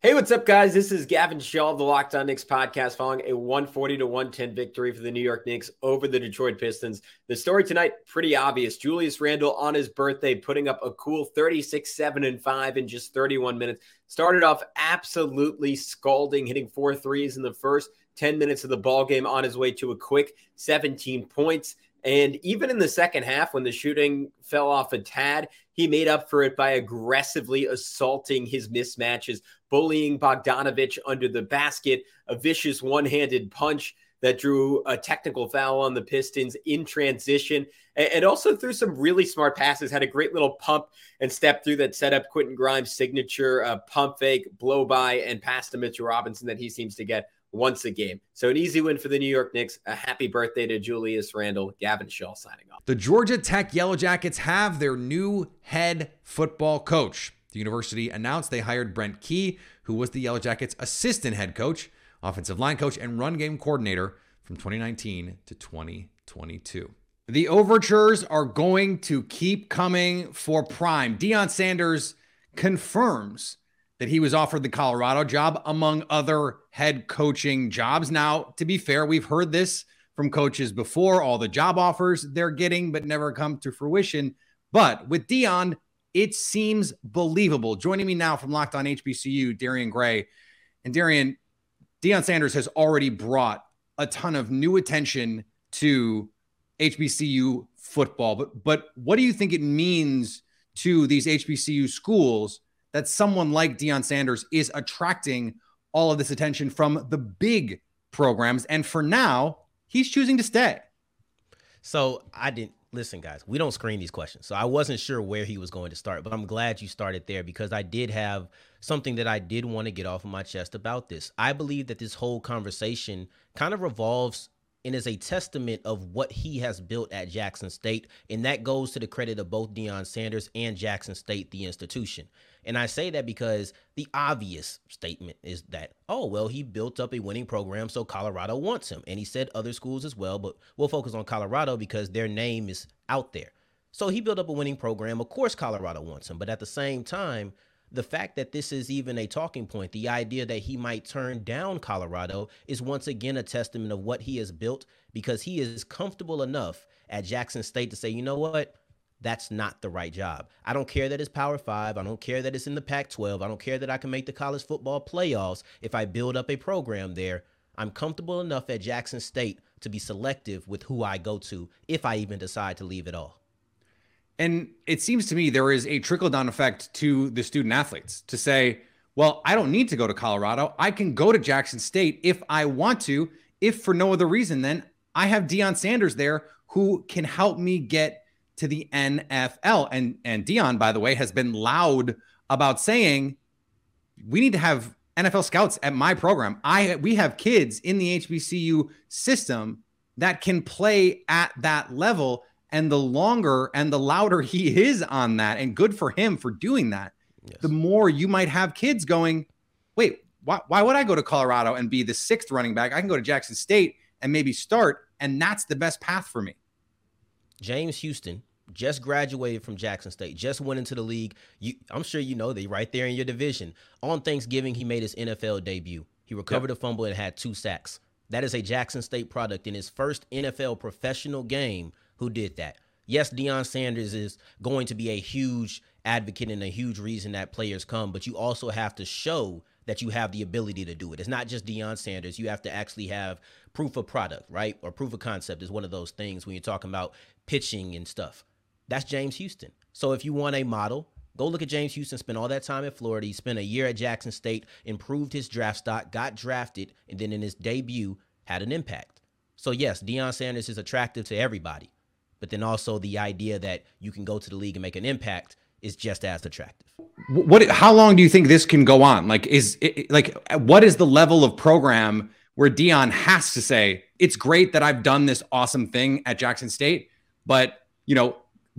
Hey, 0.00 0.14
what's 0.14 0.30
up, 0.30 0.46
guys? 0.46 0.74
This 0.74 0.92
is 0.92 1.06
Gavin 1.06 1.40
Shaw 1.40 1.72
of 1.72 1.78
the 1.78 1.82
Locked 1.82 2.14
On 2.14 2.24
Knicks 2.24 2.44
podcast 2.44 2.94
following 2.94 3.22
a 3.26 3.36
140 3.36 3.96
to 3.96 4.06
110 4.06 4.54
victory 4.54 4.92
for 4.92 5.00
the 5.00 5.10
New 5.10 5.20
York 5.20 5.44
Knicks 5.44 5.72
over 5.82 6.06
the 6.06 6.20
Detroit 6.20 6.56
Pistons. 6.56 7.02
The 7.26 7.34
story 7.34 7.64
tonight, 7.64 7.94
pretty 8.06 8.36
obvious. 8.36 8.76
Julius 8.76 9.20
Randle 9.20 9.54
on 9.54 9.74
his 9.74 9.88
birthday 9.88 10.36
putting 10.36 10.68
up 10.68 10.78
a 10.84 10.92
cool 10.92 11.24
36, 11.24 11.96
7, 11.96 12.22
and 12.22 12.40
5 12.40 12.76
in 12.76 12.86
just 12.86 13.12
31 13.12 13.58
minutes. 13.58 13.84
Started 14.06 14.44
off 14.44 14.62
absolutely 14.76 15.74
scalding, 15.74 16.46
hitting 16.46 16.68
four 16.68 16.94
threes 16.94 17.36
in 17.36 17.42
the 17.42 17.52
first 17.52 17.90
10 18.14 18.38
minutes 18.38 18.62
of 18.62 18.70
the 18.70 18.76
ball 18.76 19.04
game 19.04 19.26
on 19.26 19.42
his 19.42 19.58
way 19.58 19.72
to 19.72 19.90
a 19.90 19.96
quick 19.96 20.34
17 20.54 21.26
points. 21.26 21.74
And 22.04 22.36
even 22.44 22.70
in 22.70 22.78
the 22.78 22.86
second 22.86 23.24
half, 23.24 23.52
when 23.52 23.64
the 23.64 23.72
shooting 23.72 24.30
fell 24.42 24.70
off 24.70 24.92
a 24.92 24.98
tad, 25.00 25.48
he 25.78 25.86
made 25.86 26.08
up 26.08 26.28
for 26.28 26.42
it 26.42 26.56
by 26.56 26.70
aggressively 26.70 27.66
assaulting 27.66 28.44
his 28.44 28.68
mismatches, 28.68 29.42
bullying 29.70 30.18
Bogdanovich 30.18 30.98
under 31.06 31.28
the 31.28 31.40
basket, 31.40 32.02
a 32.26 32.34
vicious 32.34 32.82
one 32.82 33.06
handed 33.06 33.48
punch 33.52 33.94
that 34.20 34.40
drew 34.40 34.82
a 34.86 34.96
technical 34.96 35.48
foul 35.48 35.80
on 35.80 35.94
the 35.94 36.02
Pistons 36.02 36.56
in 36.66 36.84
transition, 36.84 37.64
and 37.94 38.24
also 38.24 38.56
threw 38.56 38.72
some 38.72 38.98
really 38.98 39.24
smart 39.24 39.56
passes. 39.56 39.88
Had 39.88 40.02
a 40.02 40.06
great 40.08 40.32
little 40.32 40.54
pump 40.54 40.86
and 41.20 41.30
step 41.30 41.62
through 41.62 41.76
that 41.76 41.94
set 41.94 42.12
up 42.12 42.28
Quentin 42.28 42.56
Grimes' 42.56 42.90
signature 42.90 43.64
uh, 43.64 43.78
pump 43.88 44.18
fake, 44.18 44.48
blow 44.58 44.84
by, 44.84 45.18
and 45.18 45.40
pass 45.40 45.70
to 45.70 45.78
Mitchell 45.78 46.06
Robinson 46.06 46.48
that 46.48 46.58
he 46.58 46.68
seems 46.68 46.96
to 46.96 47.04
get 47.04 47.30
once 47.52 47.84
a 47.84 47.90
game. 47.90 48.20
So 48.34 48.48
an 48.48 48.56
easy 48.56 48.80
win 48.80 48.98
for 48.98 49.08
the 49.08 49.18
New 49.18 49.28
York 49.28 49.54
Knicks. 49.54 49.78
A 49.86 49.94
happy 49.94 50.28
birthday 50.28 50.66
to 50.66 50.78
Julius 50.78 51.34
Randle. 51.34 51.72
Gavin 51.80 52.08
Shaw 52.08 52.34
signing 52.34 52.66
off. 52.72 52.84
The 52.86 52.94
Georgia 52.94 53.38
Tech 53.38 53.74
Yellow 53.74 53.96
Jackets 53.96 54.38
have 54.38 54.78
their 54.78 54.96
new 54.96 55.50
head 55.62 56.12
football 56.22 56.80
coach. 56.80 57.32
The 57.52 57.58
university 57.58 58.10
announced 58.10 58.50
they 58.50 58.60
hired 58.60 58.92
Brent 58.94 59.20
Key, 59.20 59.58
who 59.84 59.94
was 59.94 60.10
the 60.10 60.20
Yellow 60.20 60.38
Jackets' 60.38 60.76
assistant 60.78 61.36
head 61.36 61.54
coach, 61.54 61.90
offensive 62.22 62.60
line 62.60 62.76
coach, 62.76 62.98
and 62.98 63.18
run 63.18 63.34
game 63.34 63.58
coordinator 63.58 64.16
from 64.42 64.56
2019 64.56 65.38
to 65.46 65.54
2022. 65.54 66.94
The 67.30 67.48
overtures 67.48 68.24
are 68.24 68.46
going 68.46 69.00
to 69.00 69.22
keep 69.24 69.68
coming 69.68 70.32
for 70.32 70.62
Prime. 70.62 71.18
Deion 71.18 71.50
Sanders 71.50 72.14
confirms 72.56 73.57
that 73.98 74.08
he 74.08 74.20
was 74.20 74.34
offered 74.34 74.62
the 74.62 74.68
Colorado 74.68 75.24
job 75.24 75.62
among 75.66 76.04
other 76.08 76.56
head 76.70 77.08
coaching 77.08 77.70
jobs. 77.70 78.10
Now, 78.10 78.54
to 78.56 78.64
be 78.64 78.78
fair, 78.78 79.04
we've 79.04 79.24
heard 79.24 79.52
this 79.52 79.84
from 80.14 80.30
coaches 80.30 80.72
before, 80.72 81.22
all 81.22 81.38
the 81.38 81.48
job 81.48 81.78
offers 81.78 82.26
they're 82.32 82.50
getting, 82.50 82.90
but 82.90 83.04
never 83.04 83.32
come 83.32 83.58
to 83.58 83.70
fruition. 83.70 84.34
But 84.72 85.08
with 85.08 85.26
Deion, 85.26 85.76
it 86.12 86.34
seems 86.34 86.92
believable. 87.04 87.76
Joining 87.76 88.06
me 88.06 88.14
now 88.14 88.36
from 88.36 88.50
Locked 88.50 88.74
On 88.74 88.84
HBCU, 88.84 89.56
Darian 89.56 89.90
Gray. 89.90 90.26
And 90.84 90.92
Darian, 90.92 91.36
Deion 92.02 92.24
Sanders 92.24 92.54
has 92.54 92.66
already 92.68 93.10
brought 93.10 93.64
a 93.96 94.06
ton 94.06 94.34
of 94.34 94.50
new 94.50 94.76
attention 94.76 95.44
to 95.72 96.28
HBCU 96.80 97.66
football. 97.76 98.36
But 98.36 98.64
but 98.64 98.86
what 98.94 99.16
do 99.16 99.22
you 99.22 99.32
think 99.32 99.52
it 99.52 99.62
means 99.62 100.42
to 100.76 101.06
these 101.06 101.26
HBCU 101.26 101.88
schools 101.88 102.60
that 102.92 103.08
someone 103.08 103.52
like 103.52 103.78
Deion 103.78 104.04
Sanders 104.04 104.44
is 104.52 104.70
attracting 104.74 105.54
all 105.92 106.12
of 106.12 106.18
this 106.18 106.30
attention 106.30 106.70
from 106.70 107.06
the 107.10 107.18
big 107.18 107.80
programs? 108.10 108.64
And 108.66 108.84
for 108.84 109.02
now, 109.02 109.58
he's 109.86 110.10
choosing 110.10 110.36
to 110.36 110.42
stay. 110.42 110.80
So 111.82 112.22
I 112.34 112.50
didn't 112.50 112.72
listen, 112.92 113.20
guys. 113.20 113.44
We 113.46 113.58
don't 113.58 113.72
screen 113.72 114.00
these 114.00 114.10
questions, 114.10 114.46
so 114.46 114.54
I 114.54 114.64
wasn't 114.64 115.00
sure 115.00 115.20
where 115.20 115.44
he 115.44 115.58
was 115.58 115.70
going 115.70 115.90
to 115.90 115.96
start. 115.96 116.24
But 116.24 116.32
I'm 116.32 116.46
glad 116.46 116.80
you 116.80 116.88
started 116.88 117.26
there 117.26 117.42
because 117.42 117.72
I 117.72 117.82
did 117.82 118.10
have 118.10 118.48
something 118.80 119.16
that 119.16 119.26
I 119.26 119.38
did 119.38 119.64
want 119.64 119.86
to 119.86 119.92
get 119.92 120.06
off 120.06 120.24
of 120.24 120.30
my 120.30 120.42
chest 120.42 120.74
about 120.74 121.08
this. 121.08 121.32
I 121.38 121.52
believe 121.52 121.88
that 121.88 121.98
this 121.98 122.14
whole 122.14 122.40
conversation 122.40 123.28
kind 123.56 123.74
of 123.74 123.82
revolves 123.82 124.48
and 124.84 124.94
is 124.94 125.06
a 125.06 125.16
testament 125.16 125.82
of 125.84 126.04
what 126.04 126.30
he 126.32 126.58
has 126.58 126.80
built 126.80 127.12
at 127.12 127.28
Jackson 127.28 127.70
State. 127.70 128.06
And 128.30 128.44
that 128.44 128.62
goes 128.62 128.92
to 128.92 129.00
the 129.00 129.06
credit 129.06 129.38
of 129.38 129.50
both 129.50 129.74
Deion 129.74 130.06
Sanders 130.06 130.50
and 130.54 130.76
Jackson 130.76 131.14
State, 131.14 131.50
the 131.50 131.64
institution. 131.64 132.28
And 132.64 132.76
I 132.76 132.86
say 132.86 133.10
that 133.10 133.26
because 133.26 133.72
the 133.96 134.06
obvious 134.14 134.80
statement 134.88 135.36
is 135.42 135.62
that, 135.70 135.94
oh, 136.08 136.26
well, 136.26 136.48
he 136.48 136.62
built 136.62 137.00
up 137.00 137.14
a 137.14 137.18
winning 137.18 137.46
program, 137.46 137.88
so 137.88 138.04
Colorado 138.04 138.56
wants 138.56 138.90
him. 138.90 139.02
And 139.06 139.18
he 139.18 139.24
said 139.24 139.50
other 139.54 139.72
schools 139.72 140.04
as 140.04 140.16
well, 140.16 140.38
but 140.38 140.56
we'll 140.76 140.88
focus 140.88 141.14
on 141.14 141.24
Colorado 141.24 141.76
because 141.76 142.10
their 142.10 142.28
name 142.28 142.68
is 142.68 142.86
out 143.08 143.32
there. 143.32 143.52
So 143.90 144.08
he 144.08 144.20
built 144.20 144.38
up 144.38 144.48
a 144.48 144.52
winning 144.52 144.76
program. 144.76 145.20
Of 145.20 145.28
course, 145.28 145.54
Colorado 145.54 146.02
wants 146.02 146.30
him. 146.30 146.38
But 146.38 146.50
at 146.50 146.60
the 146.60 146.66
same 146.66 147.04
time, 147.04 147.52
the 147.90 148.02
fact 148.02 148.36
that 148.36 148.52
this 148.52 148.72
is 148.72 148.90
even 148.90 149.18
a 149.18 149.26
talking 149.26 149.66
point, 149.66 149.92
the 149.92 150.08
idea 150.08 150.44
that 150.46 150.58
he 150.58 150.76
might 150.76 151.04
turn 151.04 151.42
down 151.42 151.78
Colorado 151.78 152.48
is 152.66 152.82
once 152.82 153.06
again 153.06 153.36
a 153.36 153.42
testament 153.42 153.92
of 153.92 154.00
what 154.00 154.22
he 154.22 154.36
has 154.38 154.52
built 154.52 154.84
because 155.12 155.42
he 155.42 155.60
is 155.60 155.84
comfortable 155.84 156.42
enough 156.42 156.86
at 157.08 157.24
Jackson 157.24 157.62
State 157.62 157.90
to 157.90 157.96
say, 157.96 158.08
you 158.08 158.22
know 158.22 158.38
what? 158.38 158.74
That's 159.20 159.50
not 159.50 159.82
the 159.82 159.88
right 159.88 160.12
job. 160.12 160.48
I 160.64 160.72
don't 160.72 160.86
care 160.86 161.08
that 161.08 161.20
it's 161.20 161.28
Power 161.28 161.58
Five. 161.58 161.98
I 161.98 162.04
don't 162.04 162.20
care 162.20 162.40
that 162.42 162.54
it's 162.54 162.68
in 162.68 162.76
the 162.76 162.82
Pac 162.82 163.10
12. 163.10 163.42
I 163.42 163.48
don't 163.48 163.58
care 163.58 163.78
that 163.78 163.90
I 163.90 163.98
can 163.98 164.10
make 164.10 164.26
the 164.26 164.32
college 164.32 164.64
football 164.64 165.04
playoffs 165.04 165.64
if 165.82 165.94
I 165.94 166.04
build 166.04 166.36
up 166.36 166.50
a 166.50 166.56
program 166.56 167.14
there. 167.14 167.42
I'm 167.76 167.90
comfortable 167.90 168.40
enough 168.40 168.70
at 168.70 168.80
Jackson 168.80 169.20
State 169.20 169.60
to 169.80 169.88
be 169.88 169.98
selective 169.98 170.66
with 170.68 170.84
who 170.84 171.02
I 171.02 171.18
go 171.18 171.38
to 171.38 171.68
if 171.88 172.04
I 172.04 172.16
even 172.16 172.38
decide 172.38 172.76
to 172.78 172.84
leave 172.84 173.08
at 173.08 173.14
all. 173.14 173.40
And 174.38 174.68
it 174.86 175.02
seems 175.02 175.26
to 175.26 175.34
me 175.34 175.50
there 175.50 175.72
is 175.72 175.86
a 175.86 175.98
trickle 175.98 176.30
down 176.30 176.48
effect 176.48 176.92
to 176.94 177.30
the 177.30 177.42
student 177.42 177.72
athletes 177.72 178.22
to 178.28 178.36
say, 178.36 178.82
well, 179.16 179.42
I 179.44 179.56
don't 179.56 179.72
need 179.72 179.88
to 179.88 179.96
go 179.96 180.06
to 180.06 180.14
Colorado. 180.14 180.74
I 180.78 180.92
can 180.92 181.14
go 181.14 181.32
to 181.32 181.38
Jackson 181.38 181.80
State 181.80 182.20
if 182.22 182.42
I 182.48 182.66
want 182.66 183.00
to. 183.02 183.28
If 183.60 183.82
for 183.82 183.92
no 183.92 184.12
other 184.12 184.28
reason, 184.28 184.62
then 184.62 184.84
I 185.14 185.26
have 185.26 185.44
Deion 185.44 185.76
Sanders 185.76 186.14
there 186.14 186.44
who 186.68 187.04
can 187.08 187.24
help 187.24 187.58
me 187.58 187.78
get 187.78 188.22
to 188.58 188.68
the 188.68 188.88
NFL. 188.92 189.88
And 189.90 190.18
and 190.24 190.46
Deion, 190.46 190.78
by 190.78 190.92
the 190.92 191.00
way, 191.00 191.16
has 191.16 191.32
been 191.32 191.52
loud 191.52 192.14
about 192.48 192.80
saying 192.80 193.36
we 194.26 194.40
need 194.40 194.52
to 194.52 194.58
have 194.58 194.94
NFL 195.16 195.42
scouts 195.42 195.80
at 195.82 195.94
my 195.94 196.14
program. 196.14 196.60
I 196.62 196.94
we 196.96 197.16
have 197.16 197.36
kids 197.36 197.80
in 197.80 197.98
the 197.98 198.20
HBCU 198.20 198.88
system 199.08 199.82
that 200.16 200.40
can 200.40 200.62
play 200.62 201.22
at 201.28 201.52
that 201.58 201.92
level 201.92 202.44
and 202.70 202.92
the 202.92 202.98
longer 202.98 203.70
and 203.74 203.92
the 203.92 203.98
louder 203.98 204.40
he 204.40 204.82
is 204.88 205.02
on 205.02 205.38
that, 205.38 205.58
and 205.58 205.74
good 205.74 205.96
for 205.96 206.10
him 206.10 206.36
for 206.36 206.50
doing 206.50 206.90
that, 206.90 207.12
yes. 207.44 207.58
the 207.60 207.68
more 207.68 208.08
you 208.08 208.28
might 208.28 208.48
have 208.48 208.74
kids 208.74 209.04
going, 209.04 209.46
wait, 209.96 210.24
why, 210.44 210.60
why 210.68 210.82
would 210.82 210.96
I 210.96 211.04
go 211.04 211.14
to 211.14 211.22
Colorado 211.22 211.74
and 211.74 211.90
be 211.90 212.02
the 212.02 212.14
sixth 212.14 212.50
running 212.50 212.74
back? 212.74 212.92
I 212.92 213.00
can 213.00 213.08
go 213.08 213.16
to 213.16 213.22
Jackson 213.22 213.54
State 213.54 213.96
and 214.20 214.32
maybe 214.32 214.52
start, 214.52 215.08
and 215.20 215.40
that's 215.40 215.64
the 215.64 215.76
best 215.76 216.00
path 216.00 216.26
for 216.26 216.42
me. 216.42 216.56
James 217.60 217.98
Houston 217.98 218.42
just 218.72 219.02
graduated 219.02 219.62
from 219.62 219.76
Jackson 219.76 220.10
State, 220.10 220.36
just 220.36 220.60
went 220.60 220.78
into 220.78 220.94
the 220.94 221.02
league. 221.02 221.34
You, 221.58 221.74
I'm 221.90 222.02
sure 222.02 222.20
you 222.20 222.34
know 222.34 222.52
they 222.52 222.66
right 222.66 222.90
there 222.92 223.06
in 223.06 223.14
your 223.14 223.24
division. 223.24 223.74
On 224.02 224.20
Thanksgiving, 224.20 224.74
he 224.74 224.84
made 224.84 225.02
his 225.02 225.14
NFL 225.14 225.64
debut. 225.64 226.06
He 226.24 226.34
recovered 226.34 226.70
yep. 226.70 226.78
a 226.78 226.80
fumble 226.80 227.06
and 227.06 227.16
had 227.16 227.36
two 227.36 227.54
sacks. 227.54 228.00
That 228.30 228.44
is 228.44 228.54
a 228.54 228.60
Jackson 228.60 229.00
State 229.00 229.30
product 229.30 229.66
in 229.66 229.74
his 229.74 229.88
first 229.88 230.26
NFL 230.30 230.78
professional 230.78 231.42
game 231.42 231.92
who 232.18 232.30
did 232.30 232.56
that. 232.56 232.76
Yes, 233.06 233.30
Deion 233.30 233.64
Sanders 233.64 234.12
is 234.12 234.36
going 234.60 234.86
to 234.86 234.94
be 234.94 235.08
a 235.08 235.18
huge 235.18 235.82
advocate 236.04 236.50
and 236.50 236.62
a 236.62 236.66
huge 236.68 236.98
reason 236.98 237.32
that 237.32 237.52
players 237.52 237.84
come, 237.84 238.12
but 238.12 238.26
you 238.26 238.36
also 238.36 238.68
have 238.68 238.94
to 238.96 239.04
show 239.04 239.64
that 239.86 240.02
you 240.02 240.10
have 240.10 240.30
the 240.30 240.42
ability 240.42 240.84
to 240.84 240.94
do 240.94 241.14
it. 241.14 241.20
It's 241.20 241.28
not 241.28 241.48
just 241.48 241.64
Deion 241.64 241.96
Sanders. 241.96 242.38
You 242.38 242.50
have 242.50 242.60
to 242.62 242.70
actually 242.70 243.06
have 243.06 243.40
proof 243.72 243.96
of 243.96 244.06
product, 244.06 244.50
right? 244.50 244.76
Or 244.82 244.92
proof 244.92 245.14
of 245.14 245.20
concept 245.20 245.62
is 245.62 245.70
one 245.70 245.84
of 245.84 245.90
those 245.90 246.10
things 246.10 246.44
when 246.44 246.54
you're 246.54 246.60
talking 246.60 246.90
about 246.90 247.14
pitching 247.46 247.96
and 247.96 248.06
stuff. 248.06 248.44
That's 248.88 249.04
James 249.04 249.36
Houston. 249.36 249.72
So 249.94 250.12
if 250.12 250.24
you 250.24 250.34
want 250.34 250.56
a 250.56 250.62
model, 250.62 251.08
go 251.38 251.46
look 251.46 251.62
at 251.62 251.68
James 251.68 251.94
Houston, 251.94 252.18
spent 252.18 252.36
all 252.36 252.48
that 252.48 252.62
time 252.62 252.84
at 252.84 252.98
Florida. 252.98 253.26
He 253.26 253.32
spent 253.32 253.58
a 253.58 253.64
year 253.64 253.86
at 253.86 253.96
Jackson 253.96 254.32
State, 254.32 254.66
improved 254.84 255.32
his 255.32 255.48
draft 255.48 255.78
stock, 255.78 256.12
got 256.12 256.34
drafted, 256.34 256.92
and 257.08 257.18
then 257.18 257.32
in 257.32 257.40
his 257.40 257.54
debut 257.54 258.18
had 258.44 258.60
an 258.60 258.72
impact. 258.72 259.22
So 259.56 259.70
yes, 259.70 260.02
Deion 260.02 260.34
Sanders 260.34 260.68
is 260.68 260.76
attractive 260.76 261.24
to 261.26 261.36
everybody 261.36 261.90
but 262.40 262.50
then 262.50 262.62
also 262.62 262.98
the 262.98 263.18
idea 263.18 263.58
that 263.58 263.84
you 264.00 264.12
can 264.12 264.24
go 264.24 264.38
to 264.38 264.50
the 264.50 264.56
league 264.56 264.76
and 264.76 264.82
make 264.82 264.96
an 264.96 265.04
impact 265.04 265.56
is 265.82 265.96
just 265.96 266.24
as 266.24 266.44
attractive. 266.44 266.88
What? 267.30 267.66
How 267.68 267.92
long 267.92 268.16
do 268.16 268.22
you 268.22 268.28
think 268.28 268.48
this 268.48 268.66
can 268.66 268.84
go 268.84 269.02
on? 269.02 269.28
Like, 269.28 269.46
is 269.46 269.78
it, 269.80 270.10
like 270.10 270.36
what 270.58 270.84
is 270.84 270.96
the 270.96 271.06
level 271.06 271.44
of 271.44 271.56
program 271.56 272.30
where 272.54 272.70
Deion 272.70 273.10
has 273.10 273.54
to 273.54 273.62
say 273.62 274.04
it's 274.18 274.36
great 274.36 274.72
that 274.72 274.82
I've 274.82 275.02
done 275.02 275.26
this 275.26 275.42
awesome 275.52 275.88
thing 275.88 276.22
at 276.26 276.38
Jackson 276.38 276.68
State, 276.68 277.10
but 277.46 277.82
you 278.06 278.14
know 278.14 278.36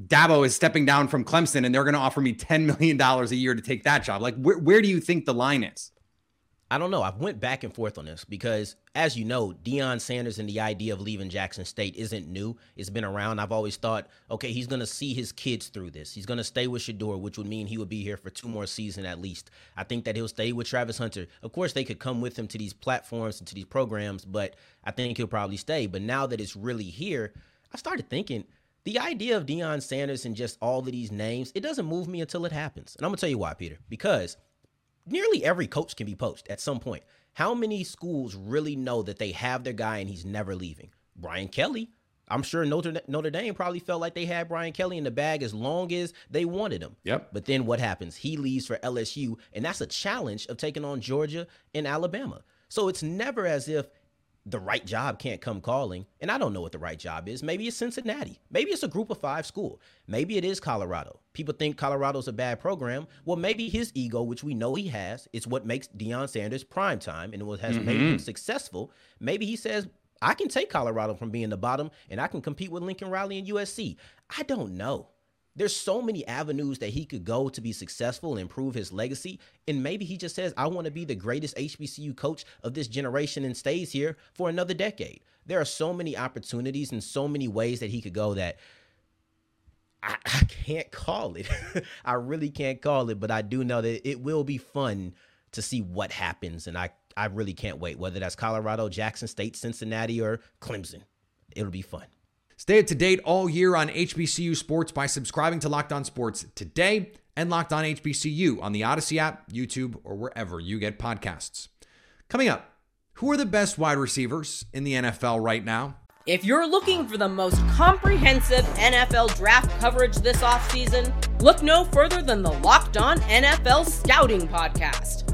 Dabo 0.08 0.46
is 0.46 0.56
stepping 0.56 0.86
down 0.86 1.08
from 1.08 1.24
Clemson 1.24 1.66
and 1.66 1.74
they're 1.74 1.84
going 1.84 1.94
to 1.94 2.00
offer 2.00 2.22
me 2.22 2.34
ten 2.34 2.66
million 2.66 2.98
dollars 2.98 3.32
a 3.32 3.36
year 3.36 3.56
to 3.56 3.62
take 3.62 3.84
that 3.84 4.04
job. 4.04 4.22
Like, 4.22 4.36
where 4.36 4.58
where 4.58 4.82
do 4.82 4.88
you 4.88 5.00
think 5.00 5.26
the 5.26 5.34
line 5.34 5.64
is? 5.64 5.92
I 6.72 6.78
don't 6.78 6.92
know. 6.92 7.02
I've 7.02 7.18
went 7.18 7.40
back 7.40 7.64
and 7.64 7.74
forth 7.74 7.98
on 7.98 8.06
this 8.06 8.24
because, 8.24 8.76
as 8.94 9.18
you 9.18 9.26
know, 9.26 9.56
Deion 9.64 10.00
Sanders 10.00 10.38
and 10.38 10.48
the 10.48 10.60
idea 10.60 10.94
of 10.94 11.02
leaving 11.02 11.28
Jackson 11.28 11.66
State 11.66 11.96
isn't 11.96 12.28
new. 12.28 12.56
It's 12.76 12.92
been 12.92 13.04
around. 13.04 13.40
I've 13.40 13.52
always 13.52 13.76
thought, 13.76 14.08
okay, 14.30 14.52
he's 14.52 14.68
going 14.68 14.80
to 14.80 14.86
see 14.86 15.16
his 15.16 15.32
kids 15.32 15.70
through 15.70 15.90
this. 15.90 16.14
He's 16.14 16.28
going 16.28 16.38
to 16.38 16.44
stay 16.44 16.68
with 16.68 16.84
Shedeur, 16.84 17.20
which 17.20 17.40
would 17.40 17.48
mean 17.48 17.66
he 17.66 17.80
would 17.80 17.90
be 17.90 18.04
here 18.04 18.18
for 18.18 18.30
two 18.30 18.48
more 18.48 18.68
seasons 18.68 19.08
at 19.08 19.20
least. 19.20 19.50
I 19.78 19.84
think 19.84 20.06
that 20.06 20.16
he'll 20.16 20.28
stay 20.28 20.52
with 20.52 20.68
Travis 20.68 21.00
Hunter. 21.00 21.26
Of 21.42 21.54
course, 21.54 21.74
they 21.74 21.84
could 21.84 21.98
come 21.98 22.22
with 22.22 22.38
him 22.38 22.48
to 22.50 22.58
these 22.60 22.74
platforms 22.74 23.40
and 23.40 23.48
to 23.48 23.56
these 23.56 23.66
programs, 23.66 24.24
but 24.24 24.56
I 24.84 24.92
think 24.92 25.18
he'll 25.18 25.26
probably 25.26 25.58
stay. 25.58 25.88
But 25.88 26.04
now 26.04 26.28
that 26.28 26.40
it's 26.40 26.56
really 26.56 26.84
here, 26.84 27.34
I 27.74 27.78
started 27.78 28.12
thinking 28.12 28.46
the 28.84 29.00
idea 29.00 29.38
of 29.38 29.48
Deion 29.48 29.82
Sanders 29.82 30.26
and 30.26 30.36
just 30.36 30.60
all 30.62 30.80
of 30.80 30.86
these 30.86 31.12
names, 31.12 31.52
it 31.56 31.62
doesn't 31.62 31.88
move 31.88 32.08
me 32.08 32.22
until 32.22 32.46
it 32.46 32.52
happens. 32.52 32.96
And 32.96 33.06
I'm 33.06 33.10
going 33.10 33.18
to 33.18 33.22
tell 33.22 33.30
you 33.30 33.40
why, 33.40 33.56
Peter, 33.56 33.80
because– 33.90 34.38
nearly 35.12 35.44
every 35.44 35.68
coach 35.68 35.96
can 35.96 36.06
be 36.06 36.16
poached 36.16 36.48
at 36.50 36.60
some 36.60 36.80
point. 36.80 37.04
How 37.34 37.54
many 37.54 37.84
schools 37.84 38.36
really 38.36 38.76
know 38.76 39.02
that 39.04 39.20
they 39.20 39.32
have 39.32 39.64
their 39.64 39.74
guy 39.74 40.00
and 40.00 40.10
he's 40.10 40.26
never 40.26 40.56
leaving? 40.56 40.92
Brian 41.16 41.48
Kelly. 41.48 41.92
I'm 42.32 42.44
sure 42.44 42.64
Notre, 42.64 43.02
Notre 43.08 43.32
Dame 43.32 43.56
probably 43.56 43.80
felt 43.80 44.02
like 44.02 44.14
they 44.14 44.26
had 44.26 44.50
Brian 44.50 44.72
Kelly 44.72 44.98
in 44.98 45.04
the 45.04 45.10
bag 45.10 45.42
as 45.42 45.54
long 45.54 45.92
as 45.92 46.14
they 46.30 46.46
wanted 46.46 46.84
him. 46.84 46.96
Yep. 47.04 47.30
But 47.34 47.46
then 47.46 47.66
what 47.66 47.80
happens? 47.80 48.16
He 48.16 48.38
leaves 48.38 48.68
for 48.68 48.78
LSU, 48.78 49.38
and 49.52 49.66
that's 49.66 49.82
a 49.82 49.88
challenge 49.88 50.46
of 50.46 50.58
taking 50.58 50.86
on 50.86 51.02
Georgia 51.02 51.48
and 51.74 51.88
Alabama. 51.88 52.44
So 52.68 52.88
it's 52.88 53.02
never 53.02 53.48
as 53.48 53.68
if 53.68 53.88
the 54.50 54.60
right 54.60 54.86
job 54.86 55.20
can't 55.20 55.42
come 55.42 55.62
calling. 55.62 56.06
And 56.22 56.32
I 56.32 56.38
don't 56.38 56.54
know 56.54 56.62
what 56.62 56.72
the 56.72 56.80
right 56.80 56.98
job 56.98 57.28
is. 57.28 57.44
Maybe 57.44 57.68
it's 57.68 57.78
Cincinnati. 57.78 58.40
Maybe 58.52 58.72
it's 58.72 58.84
a 58.84 58.88
group 58.88 59.10
of 59.10 59.20
five 59.20 59.46
school. 59.46 59.82
Maybe 60.08 60.38
it 60.38 60.46
is 60.46 60.60
Colorado. 60.60 61.20
People 61.34 61.54
think 61.54 61.78
Colorado's 61.78 62.28
a 62.28 62.34
bad 62.34 62.60
program. 62.60 63.08
Well, 63.26 63.38
maybe 63.38 63.70
his 63.70 63.92
ego, 63.94 64.24
which 64.24 64.44
we 64.44 64.54
know 64.54 64.76
he 64.76 64.88
has, 64.88 65.28
is 65.34 65.48
what 65.48 65.66
makes 65.66 65.88
Deion 65.90 66.30
Sanders 66.30 66.64
prime 66.64 67.00
time 67.00 67.34
and 67.34 67.44
what 67.44 67.60
has 67.60 67.76
mm-hmm. 67.76 67.86
made 67.86 68.02
him 68.02 68.20
successful. 68.20 68.92
Maybe 69.20 69.46
he 69.46 69.56
says, 69.56 69.88
I 70.22 70.34
can 70.34 70.48
take 70.50 70.70
Colorado 70.70 71.14
from 71.16 71.30
being 71.30 71.50
the 71.50 71.58
bottom 71.58 71.92
and 72.10 72.20
I 72.20 72.28
can 72.28 72.42
compete 72.42 72.72
with 72.72 72.84
Lincoln 72.84 73.10
Riley 73.10 73.38
and 73.38 73.48
USC. 73.48 73.96
I 74.38 74.44
don't 74.44 74.76
know. 74.76 75.10
There's 75.60 75.76
so 75.76 76.02
many 76.02 76.26
avenues 76.26 76.80
that 76.80 76.92
he 76.92 77.04
could 77.04 77.26
go 77.26 77.50
to 77.50 77.60
be 77.60 77.74
successful 77.74 78.32
and 78.32 78.40
improve 78.40 78.76
his 78.76 78.94
legacy. 78.94 79.42
And 79.68 79.84
maybe 79.84 80.06
he 80.06 80.16
just 80.16 80.34
says, 80.34 80.54
I 80.56 80.68
want 80.68 80.86
to 80.86 80.92
be 80.92 81.04
the 81.04 81.16
greatest 81.16 81.58
HBCU 81.58 82.16
coach 82.16 82.46
of 82.64 82.74
this 82.74 82.88
generation 82.88 83.44
and 83.44 83.58
stays 83.58 83.92
here 83.92 84.16
for 84.32 84.48
another 84.48 84.74
decade. 84.74 85.20
There 85.46 85.60
are 85.60 85.66
so 85.66 85.92
many 85.92 86.16
opportunities 86.16 86.94
and 86.94 87.04
so 87.04 87.28
many 87.28 87.50
ways 87.50 87.82
that 87.82 87.90
he 87.90 88.00
could 88.00 88.14
go 88.14 88.36
that 88.36 88.58
I, 90.02 90.16
I 90.26 90.46
can't 90.46 90.90
call 90.92 91.36
it. 91.36 91.50
I 92.06 92.14
really 92.14 92.52
can't 92.52 92.82
call 92.82 93.10
it, 93.10 93.20
but 93.20 93.30
I 93.30 93.42
do 93.42 93.66
know 93.66 93.82
that 93.82 94.10
it 94.10 94.22
will 94.22 94.46
be 94.46 94.60
fun 94.60 95.14
to 95.52 95.62
see 95.62 95.82
what 95.82 96.14
happens. 96.14 96.68
And 96.68 96.78
I, 96.78 96.92
I 97.18 97.26
really 97.26 97.54
can't 97.54 97.80
wait, 97.80 98.00
whether 98.00 98.22
that's 98.22 98.38
Colorado, 98.38 98.88
Jackson 98.88 99.28
State, 99.28 99.58
Cincinnati, 99.58 100.22
or 100.22 100.40
Clemson. 100.62 101.02
It'll 101.54 101.70
be 101.70 101.82
fun. 101.82 102.06
Stay 102.60 102.78
up 102.78 102.88
to 102.88 102.94
date 102.94 103.22
all 103.24 103.50
year 103.50 103.74
on 103.74 103.88
HBCU 103.88 104.54
sports 104.54 104.92
by 104.92 105.06
subscribing 105.06 105.60
to 105.60 105.70
Locked 105.70 105.94
On 105.94 106.04
Sports 106.04 106.46
today 106.56 107.14
and 107.38 107.50
Locked 107.50 107.72
On 107.72 107.86
HBCU 107.86 108.62
on 108.62 108.74
the 108.74 108.84
Odyssey 108.84 109.18
app, 109.18 109.50
YouTube, 109.50 109.98
or 110.04 110.14
wherever 110.18 110.60
you 110.60 110.78
get 110.78 111.00
podcasts. 111.00 111.70
Coming 112.28 112.50
up, 112.50 112.70
who 113.14 113.32
are 113.32 113.38
the 113.38 113.46
best 113.46 113.78
wide 113.78 113.98
receivers 113.98 114.66
in 114.74 114.84
the 114.84 114.96
NFL 114.96 115.42
right 115.42 115.64
now? 115.64 115.96
If 116.26 116.44
you're 116.44 116.68
looking 116.68 117.08
for 117.08 117.18
the 117.18 117.30
most 117.30 117.66
comprehensive 117.70 118.66
NFL 118.76 119.38
draft 119.38 119.80
coverage 119.80 120.18
this 120.18 120.42
offseason, 120.42 121.14
look 121.42 121.64
no 121.64 121.86
further 121.86 122.22
than 122.22 122.44
the 122.44 122.52
Locked 122.52 122.98
On 122.98 123.20
NFL 123.20 123.86
Scouting 123.86 124.50
Podcast. 124.50 125.34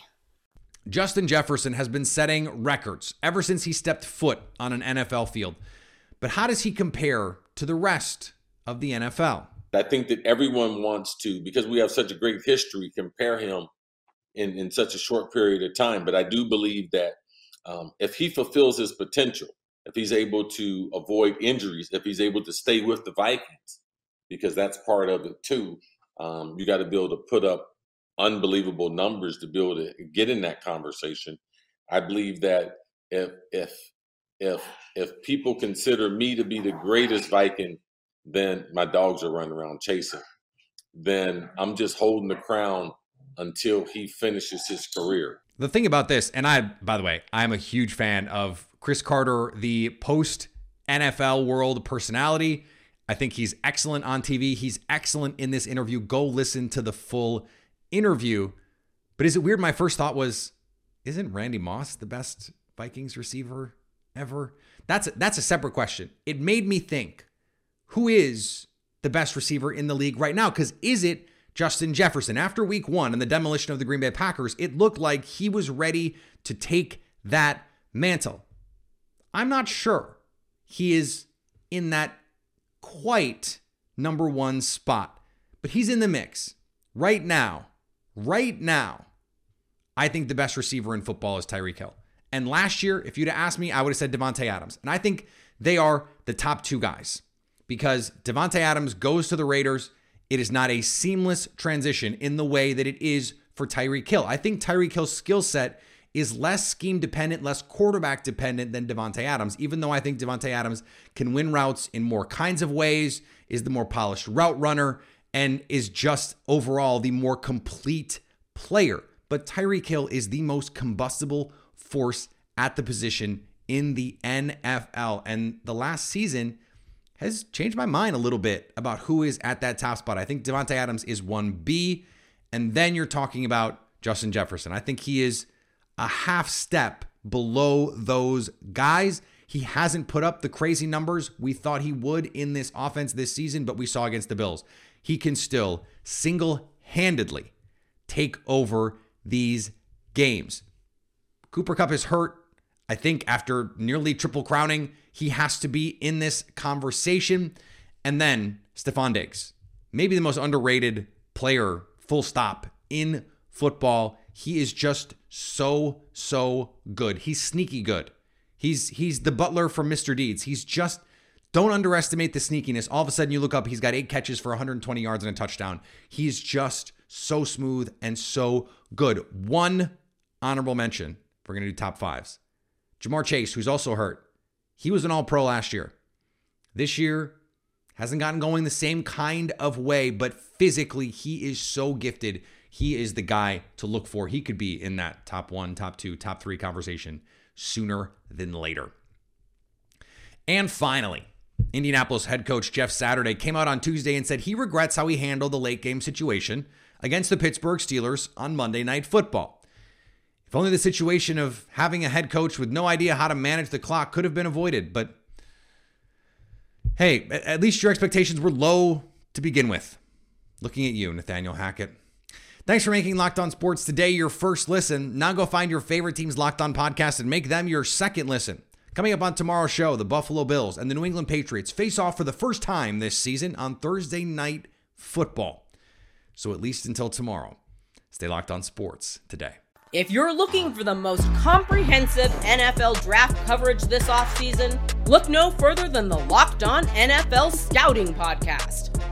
Justin 0.89 1.27
Jefferson 1.27 1.73
has 1.73 1.87
been 1.87 2.05
setting 2.05 2.63
records 2.63 3.13
ever 3.21 3.41
since 3.41 3.63
he 3.63 3.73
stepped 3.73 4.03
foot 4.03 4.39
on 4.59 4.73
an 4.73 4.81
NFL 4.81 5.29
field. 5.29 5.55
But 6.19 6.31
how 6.31 6.47
does 6.47 6.63
he 6.63 6.71
compare 6.71 7.37
to 7.55 7.65
the 7.65 7.75
rest 7.75 8.33
of 8.65 8.79
the 8.79 8.91
NFL? 8.91 9.47
I 9.73 9.83
think 9.83 10.07
that 10.09 10.25
everyone 10.25 10.81
wants 10.81 11.15
to, 11.17 11.41
because 11.41 11.65
we 11.65 11.79
have 11.79 11.91
such 11.91 12.11
a 12.11 12.15
great 12.15 12.41
history, 12.45 12.91
compare 12.95 13.39
him 13.39 13.67
in, 14.35 14.57
in 14.57 14.69
such 14.71 14.95
a 14.95 14.97
short 14.97 15.31
period 15.31 15.63
of 15.63 15.75
time. 15.75 16.03
But 16.03 16.15
I 16.15 16.23
do 16.23 16.45
believe 16.45 16.91
that 16.91 17.13
um, 17.65 17.91
if 17.99 18.15
he 18.15 18.29
fulfills 18.29 18.77
his 18.77 18.91
potential, 18.91 19.47
if 19.85 19.95
he's 19.95 20.11
able 20.11 20.49
to 20.49 20.89
avoid 20.93 21.37
injuries, 21.39 21.89
if 21.91 22.03
he's 22.03 22.21
able 22.21 22.43
to 22.43 22.53
stay 22.53 22.81
with 22.81 23.05
the 23.05 23.13
Vikings, 23.13 23.79
because 24.29 24.55
that's 24.55 24.77
part 24.85 25.09
of 25.09 25.25
it 25.25 25.41
too, 25.43 25.79
um, 26.19 26.55
you 26.57 26.65
got 26.65 26.77
to 26.77 26.85
be 26.85 26.95
able 26.95 27.09
to 27.09 27.23
put 27.29 27.45
up 27.45 27.70
unbelievable 28.21 28.89
numbers 28.89 29.39
to 29.39 29.47
be 29.47 29.59
able 29.59 29.75
to 29.75 29.93
get 30.13 30.29
in 30.29 30.41
that 30.41 30.63
conversation. 30.63 31.37
I 31.89 31.99
believe 31.99 32.41
that 32.41 32.77
if 33.09 33.31
if 33.51 33.73
if 34.39 34.63
if 34.95 35.21
people 35.23 35.55
consider 35.55 36.09
me 36.09 36.35
to 36.35 36.43
be 36.43 36.59
the 36.59 36.71
greatest 36.71 37.29
Viking, 37.29 37.77
then 38.25 38.65
my 38.73 38.85
dogs 38.85 39.23
are 39.23 39.31
running 39.31 39.51
around 39.51 39.81
chasing. 39.81 40.21
Then 40.93 41.49
I'm 41.57 41.75
just 41.75 41.97
holding 41.97 42.29
the 42.29 42.35
crown 42.35 42.91
until 43.37 43.85
he 43.85 44.07
finishes 44.07 44.67
his 44.67 44.87
career. 44.87 45.41
The 45.57 45.69
thing 45.69 45.85
about 45.85 46.07
this, 46.07 46.29
and 46.31 46.47
I, 46.47 46.71
by 46.81 46.97
the 46.97 47.03
way, 47.03 47.21
I'm 47.31 47.53
a 47.53 47.57
huge 47.57 47.93
fan 47.93 48.27
of 48.27 48.67
Cris 48.79 49.01
Carter, 49.01 49.53
the 49.55 49.91
post 50.01 50.47
NFL 50.89 51.45
world 51.45 51.85
personality. 51.85 52.65
I 53.07 53.13
think 53.13 53.33
he's 53.33 53.55
excellent 53.63 54.05
on 54.05 54.21
TV. 54.21 54.55
He's 54.55 54.79
excellent 54.89 55.39
in 55.39 55.51
this 55.51 55.67
interview. 55.67 55.99
Go 55.99 56.25
listen 56.25 56.69
to 56.69 56.81
the 56.81 56.93
full 56.93 57.47
interview. 57.91 58.51
But 59.17 59.25
is 59.25 59.35
it 59.35 59.43
weird? 59.43 59.59
My 59.59 59.71
first 59.71 59.97
thought 59.97 60.15
was, 60.15 60.53
isn't 61.05 61.33
Randy 61.33 61.57
Moss 61.57 61.95
the 61.95 62.05
best 62.05 62.51
Vikings 62.77 63.17
receiver 63.17 63.75
ever? 64.15 64.53
That's 64.87 65.07
a, 65.07 65.11
that's 65.11 65.37
a 65.37 65.41
separate 65.41 65.73
question. 65.73 66.09
It 66.25 66.39
made 66.39 66.67
me 66.67 66.79
think, 66.79 67.25
who 67.87 68.07
is 68.07 68.67
the 69.03 69.09
best 69.09 69.35
receiver 69.35 69.71
in 69.71 69.87
the 69.87 69.93
league 69.93 70.19
right 70.19 70.35
now? 70.35 70.49
Because 70.49 70.73
is 70.81 71.03
it 71.03 71.27
Justin 71.53 71.93
Jefferson? 71.93 72.37
After 72.37 72.63
week 72.63 72.87
one 72.87 73.13
and 73.13 73.21
the 73.21 73.25
demolition 73.25 73.73
of 73.73 73.79
the 73.79 73.85
Green 73.85 73.99
Bay 73.99 74.11
Packers, 74.11 74.55
it 74.57 74.77
looked 74.77 74.97
like 74.97 75.25
he 75.25 75.49
was 75.49 75.69
ready 75.69 76.15
to 76.43 76.53
take 76.53 77.03
that 77.23 77.67
mantle. 77.93 78.43
I'm 79.33 79.49
not 79.49 79.67
sure 79.67 80.17
he 80.63 80.93
is 80.93 81.25
in 81.69 81.89
that 81.91 82.17
quite 82.81 83.59
number 83.97 84.27
one 84.29 84.61
spot, 84.61 85.19
but 85.61 85.71
he's 85.71 85.89
in 85.89 85.99
the 85.99 86.07
mix 86.07 86.55
right 86.95 87.23
now 87.23 87.67
right 88.15 88.59
now, 88.59 89.05
I 89.97 90.07
think 90.07 90.27
the 90.27 90.35
best 90.35 90.57
receiver 90.57 90.95
in 90.95 91.01
football 91.01 91.37
is 91.37 91.45
Tyreek 91.45 91.77
Hill. 91.77 91.93
And 92.31 92.47
last 92.47 92.81
year, 92.81 93.01
if 93.01 93.17
you'd 93.17 93.27
have 93.27 93.37
asked 93.37 93.59
me, 93.59 93.71
I 93.71 93.81
would 93.81 93.89
have 93.89 93.97
said 93.97 94.11
Davante 94.11 94.49
Adams. 94.49 94.79
And 94.81 94.89
I 94.89 94.97
think 94.97 95.27
they 95.59 95.77
are 95.77 96.07
the 96.25 96.33
top 96.33 96.63
two 96.63 96.79
guys 96.79 97.21
because 97.67 98.11
Davante 98.23 98.55
Adams 98.55 98.93
goes 98.93 99.27
to 99.29 99.35
the 99.35 99.45
Raiders. 99.45 99.91
It 100.29 100.39
is 100.39 100.51
not 100.51 100.71
a 100.71 100.81
seamless 100.81 101.47
transition 101.57 102.13
in 102.15 102.37
the 102.37 102.45
way 102.45 102.73
that 102.73 102.87
it 102.87 103.01
is 103.01 103.33
for 103.53 103.67
Tyreek 103.67 104.07
Hill. 104.07 104.25
I 104.25 104.37
think 104.37 104.61
Tyreek 104.61 104.93
Hill's 104.93 105.15
skill 105.15 105.41
set 105.41 105.81
is 106.13 106.37
less 106.37 106.67
scheme 106.67 106.99
dependent, 106.99 107.43
less 107.43 107.61
quarterback 107.61 108.23
dependent 108.23 108.73
than 108.73 108.85
Davante 108.87 109.23
Adams, 109.23 109.55
even 109.59 109.79
though 109.79 109.91
I 109.91 109.99
think 109.99 110.19
Davante 110.19 110.49
Adams 110.49 110.83
can 111.15 111.33
win 111.33 111.53
routes 111.53 111.89
in 111.93 112.03
more 112.03 112.25
kinds 112.25 112.61
of 112.61 112.71
ways, 112.71 113.21
is 113.49 113.63
the 113.63 113.69
more 113.69 113.85
polished 113.85 114.27
route 114.27 114.59
runner, 114.59 114.99
and 115.33 115.61
is 115.69 115.89
just 115.89 116.35
overall 116.47 116.99
the 116.99 117.11
more 117.11 117.35
complete 117.35 118.19
player. 118.53 119.03
But 119.29 119.45
Tyreek 119.45 119.85
Hill 119.85 120.07
is 120.07 120.29
the 120.29 120.41
most 120.41 120.75
combustible 120.75 121.53
force 121.73 122.27
at 122.57 122.75
the 122.75 122.83
position 122.83 123.43
in 123.67 123.93
the 123.93 124.17
NFL. 124.23 125.23
And 125.25 125.59
the 125.63 125.73
last 125.73 126.09
season 126.09 126.59
has 127.17 127.43
changed 127.45 127.77
my 127.77 127.85
mind 127.85 128.15
a 128.15 128.19
little 128.19 128.39
bit 128.39 128.73
about 128.75 128.99
who 128.99 129.23
is 129.23 129.39
at 129.41 129.61
that 129.61 129.77
top 129.77 129.99
spot. 129.99 130.17
I 130.17 130.25
think 130.25 130.43
Davante 130.43 130.71
Adams 130.71 131.03
is 131.05 131.21
1B. 131.21 132.03
And 132.51 132.73
then 132.73 132.95
you're 132.95 133.05
talking 133.05 133.45
about 133.45 133.79
Justin 134.01 134.31
Jefferson. 134.31 134.73
I 134.73 134.79
think 134.79 135.01
he 135.01 135.21
is 135.21 135.45
a 135.97 136.07
half 136.07 136.49
step 136.49 137.05
below 137.27 137.91
those 137.91 138.49
guys. 138.73 139.21
He 139.47 139.59
hasn't 139.59 140.07
put 140.07 140.23
up 140.23 140.41
the 140.41 140.49
crazy 140.49 140.87
numbers 140.87 141.31
we 141.39 141.53
thought 141.53 141.81
he 141.81 141.93
would 141.93 142.25
in 142.27 142.53
this 142.53 142.71
offense 142.75 143.13
this 143.13 143.33
season, 143.33 143.63
but 143.63 143.77
we 143.77 143.85
saw 143.85 144.05
against 144.05 144.29
the 144.29 144.35
Bills 144.35 144.63
he 145.01 145.17
can 145.17 145.35
still 145.35 145.85
single 146.03 146.71
handedly 146.81 147.51
take 148.07 148.37
over 148.47 148.97
these 149.23 149.71
games. 150.13 150.63
Cooper 151.51 151.75
Kupp 151.75 151.91
is 151.91 152.05
hurt. 152.05 152.35
I 152.89 152.95
think 152.95 153.23
after 153.27 153.71
nearly 153.77 154.13
triple 154.13 154.43
crowning, 154.43 154.91
he 155.11 155.29
has 155.29 155.59
to 155.59 155.67
be 155.67 155.89
in 156.01 156.19
this 156.19 156.43
conversation. 156.55 157.55
And 158.03 158.19
then 158.19 158.59
Stefon 158.75 159.13
Diggs, 159.13 159.53
maybe 159.91 160.15
the 160.15 160.21
most 160.21 160.37
underrated 160.37 161.07
player, 161.33 161.83
full 161.99 162.23
stop, 162.23 162.67
in 162.89 163.25
football. 163.49 164.19
He 164.33 164.59
is 164.59 164.73
just 164.73 165.13
so, 165.29 166.01
so 166.13 166.73
good. 166.93 167.19
He's 167.19 167.41
sneaky 167.41 167.81
good. 167.81 168.11
He's 168.57 168.89
he's 168.89 169.21
the 169.21 169.31
butler 169.31 169.69
for 169.69 169.83
Mr. 169.83 170.15
Deeds. 170.15 170.43
He's 170.43 170.63
just 170.63 171.01
don't 171.51 171.71
underestimate 171.71 172.33
the 172.33 172.39
sneakiness. 172.39 172.87
All 172.89 173.01
of 173.01 173.07
a 173.07 173.11
sudden, 173.11 173.31
you 173.31 173.39
look 173.39 173.53
up, 173.53 173.67
he's 173.67 173.79
got 173.79 173.93
eight 173.93 174.09
catches 174.09 174.39
for 174.39 174.49
120 174.49 175.01
yards 175.01 175.23
and 175.23 175.35
a 175.35 175.37
touchdown. 175.37 175.81
He's 176.07 176.39
just 176.39 176.93
so 177.07 177.43
smooth 177.43 177.93
and 178.01 178.17
so 178.17 178.69
good. 178.95 179.25
One 179.33 179.97
honorable 180.41 180.75
mention. 180.75 181.17
We're 181.45 181.55
going 181.55 181.65
to 181.65 181.71
do 181.71 181.75
top 181.75 181.97
fives. 181.97 182.39
Ja'Marr 183.01 183.25
Chase, 183.25 183.53
who's 183.53 183.67
also 183.67 183.95
hurt. 183.95 184.25
He 184.75 184.91
was 184.91 185.03
an 185.03 185.11
all 185.11 185.23
pro 185.23 185.43
last 185.43 185.73
year. 185.73 185.93
This 186.73 186.97
year, 186.97 187.33
hasn't 187.95 188.19
gotten 188.19 188.39
going 188.39 188.63
the 188.63 188.69
same 188.69 189.03
kind 189.03 189.51
of 189.59 189.77
way, 189.77 190.09
but 190.09 190.33
physically, 190.33 191.09
he 191.09 191.49
is 191.49 191.59
so 191.59 191.93
gifted. 191.93 192.41
He 192.69 192.95
is 192.95 193.15
the 193.15 193.21
guy 193.21 193.63
to 193.77 193.85
look 193.85 194.07
for. 194.07 194.27
He 194.27 194.41
could 194.41 194.57
be 194.57 194.81
in 194.81 194.95
that 194.95 195.25
top 195.25 195.51
one, 195.51 195.75
top 195.75 195.97
two, 195.97 196.15
top 196.15 196.41
three 196.41 196.57
conversation 196.57 197.21
sooner 197.53 198.11
than 198.29 198.53
later. 198.53 198.91
And 200.47 200.71
finally, 200.71 201.25
Indianapolis 201.73 202.25
head 202.25 202.45
coach 202.45 202.71
Jeff 202.71 202.91
Saturday 202.91 203.35
came 203.35 203.55
out 203.55 203.67
on 203.67 203.79
Tuesday 203.79 204.15
and 204.15 204.27
said 204.27 204.41
he 204.41 204.55
regrets 204.55 204.95
how 204.95 205.07
he 205.07 205.17
handled 205.17 205.53
the 205.53 205.59
late 205.59 205.81
game 205.81 206.01
situation 206.01 206.65
against 207.01 207.29
the 207.29 207.37
Pittsburgh 207.37 207.79
Steelers 207.79 208.29
on 208.35 208.55
Monday 208.55 208.83
Night 208.83 209.05
Football. 209.05 209.63
If 210.47 210.55
only 210.55 210.69
the 210.69 210.77
situation 210.77 211.37
of 211.37 211.65
having 211.71 212.03
a 212.03 212.09
head 212.09 212.29
coach 212.29 212.59
with 212.59 212.71
no 212.71 212.85
idea 212.85 213.15
how 213.15 213.29
to 213.29 213.35
manage 213.35 213.69
the 213.69 213.79
clock 213.79 214.11
could 214.11 214.25
have 214.25 214.33
been 214.33 214.45
avoided, 214.45 214.91
but 214.91 215.15
hey, 216.95 217.27
at 217.29 217.61
least 217.61 217.81
your 217.81 217.89
expectations 217.89 218.41
were 218.41 218.51
low 218.51 219.03
to 219.33 219.39
begin 219.39 219.69
with. 219.69 219.97
Looking 220.59 220.85
at 220.85 220.93
you, 220.93 221.13
Nathaniel 221.13 221.53
Hackett. 221.53 221.93
Thanks 222.67 222.83
for 222.83 222.91
making 222.91 223.15
Locked 223.15 223.39
On 223.39 223.49
Sports 223.49 223.85
today 223.85 224.09
your 224.09 224.29
first 224.29 224.69
listen. 224.69 225.17
Now 225.17 225.33
go 225.33 225.45
find 225.45 225.71
your 225.71 225.79
favorite 225.79 226.15
team's 226.15 226.37
Locked 226.37 226.61
On 226.61 226.73
podcast 226.73 227.19
and 227.19 227.29
make 227.29 227.47
them 227.47 227.67
your 227.67 227.83
second 227.83 228.27
listen. 228.27 228.61
Coming 228.93 229.13
up 229.13 229.21
on 229.21 229.35
tomorrow's 229.35 229.71
show, 229.71 229.95
the 229.95 230.03
Buffalo 230.03 230.43
Bills 230.43 230.77
and 230.77 230.91
the 230.91 230.95
New 230.95 231.05
England 231.05 231.29
Patriots 231.29 231.71
face 231.71 231.97
off 231.97 232.17
for 232.17 232.25
the 232.25 232.33
first 232.33 232.61
time 232.61 232.99
this 232.99 233.17
season 233.17 233.55
on 233.55 233.75
Thursday 233.75 234.25
night 234.25 234.65
football. 234.95 235.65
So 236.35 236.51
at 236.51 236.59
least 236.59 236.85
until 236.85 237.09
tomorrow, 237.09 237.55
stay 238.09 238.27
locked 238.27 238.51
on 238.51 238.63
sports 238.63 239.21
today. 239.29 239.55
If 239.93 240.11
you're 240.11 240.33
looking 240.33 240.73
for 240.73 240.83
the 240.83 240.95
most 240.95 241.23
comprehensive 241.35 242.31
NFL 242.41 243.01
draft 243.01 243.37
coverage 243.45 243.81
this 243.83 244.09
offseason, 244.09 244.77
look 245.07 245.29
no 245.29 245.51
further 245.51 245.87
than 245.87 246.09
the 246.09 246.19
Locked 246.19 246.63
On 246.63 246.85
NFL 246.87 247.53
Scouting 247.53 248.13
Podcast. 248.13 249.00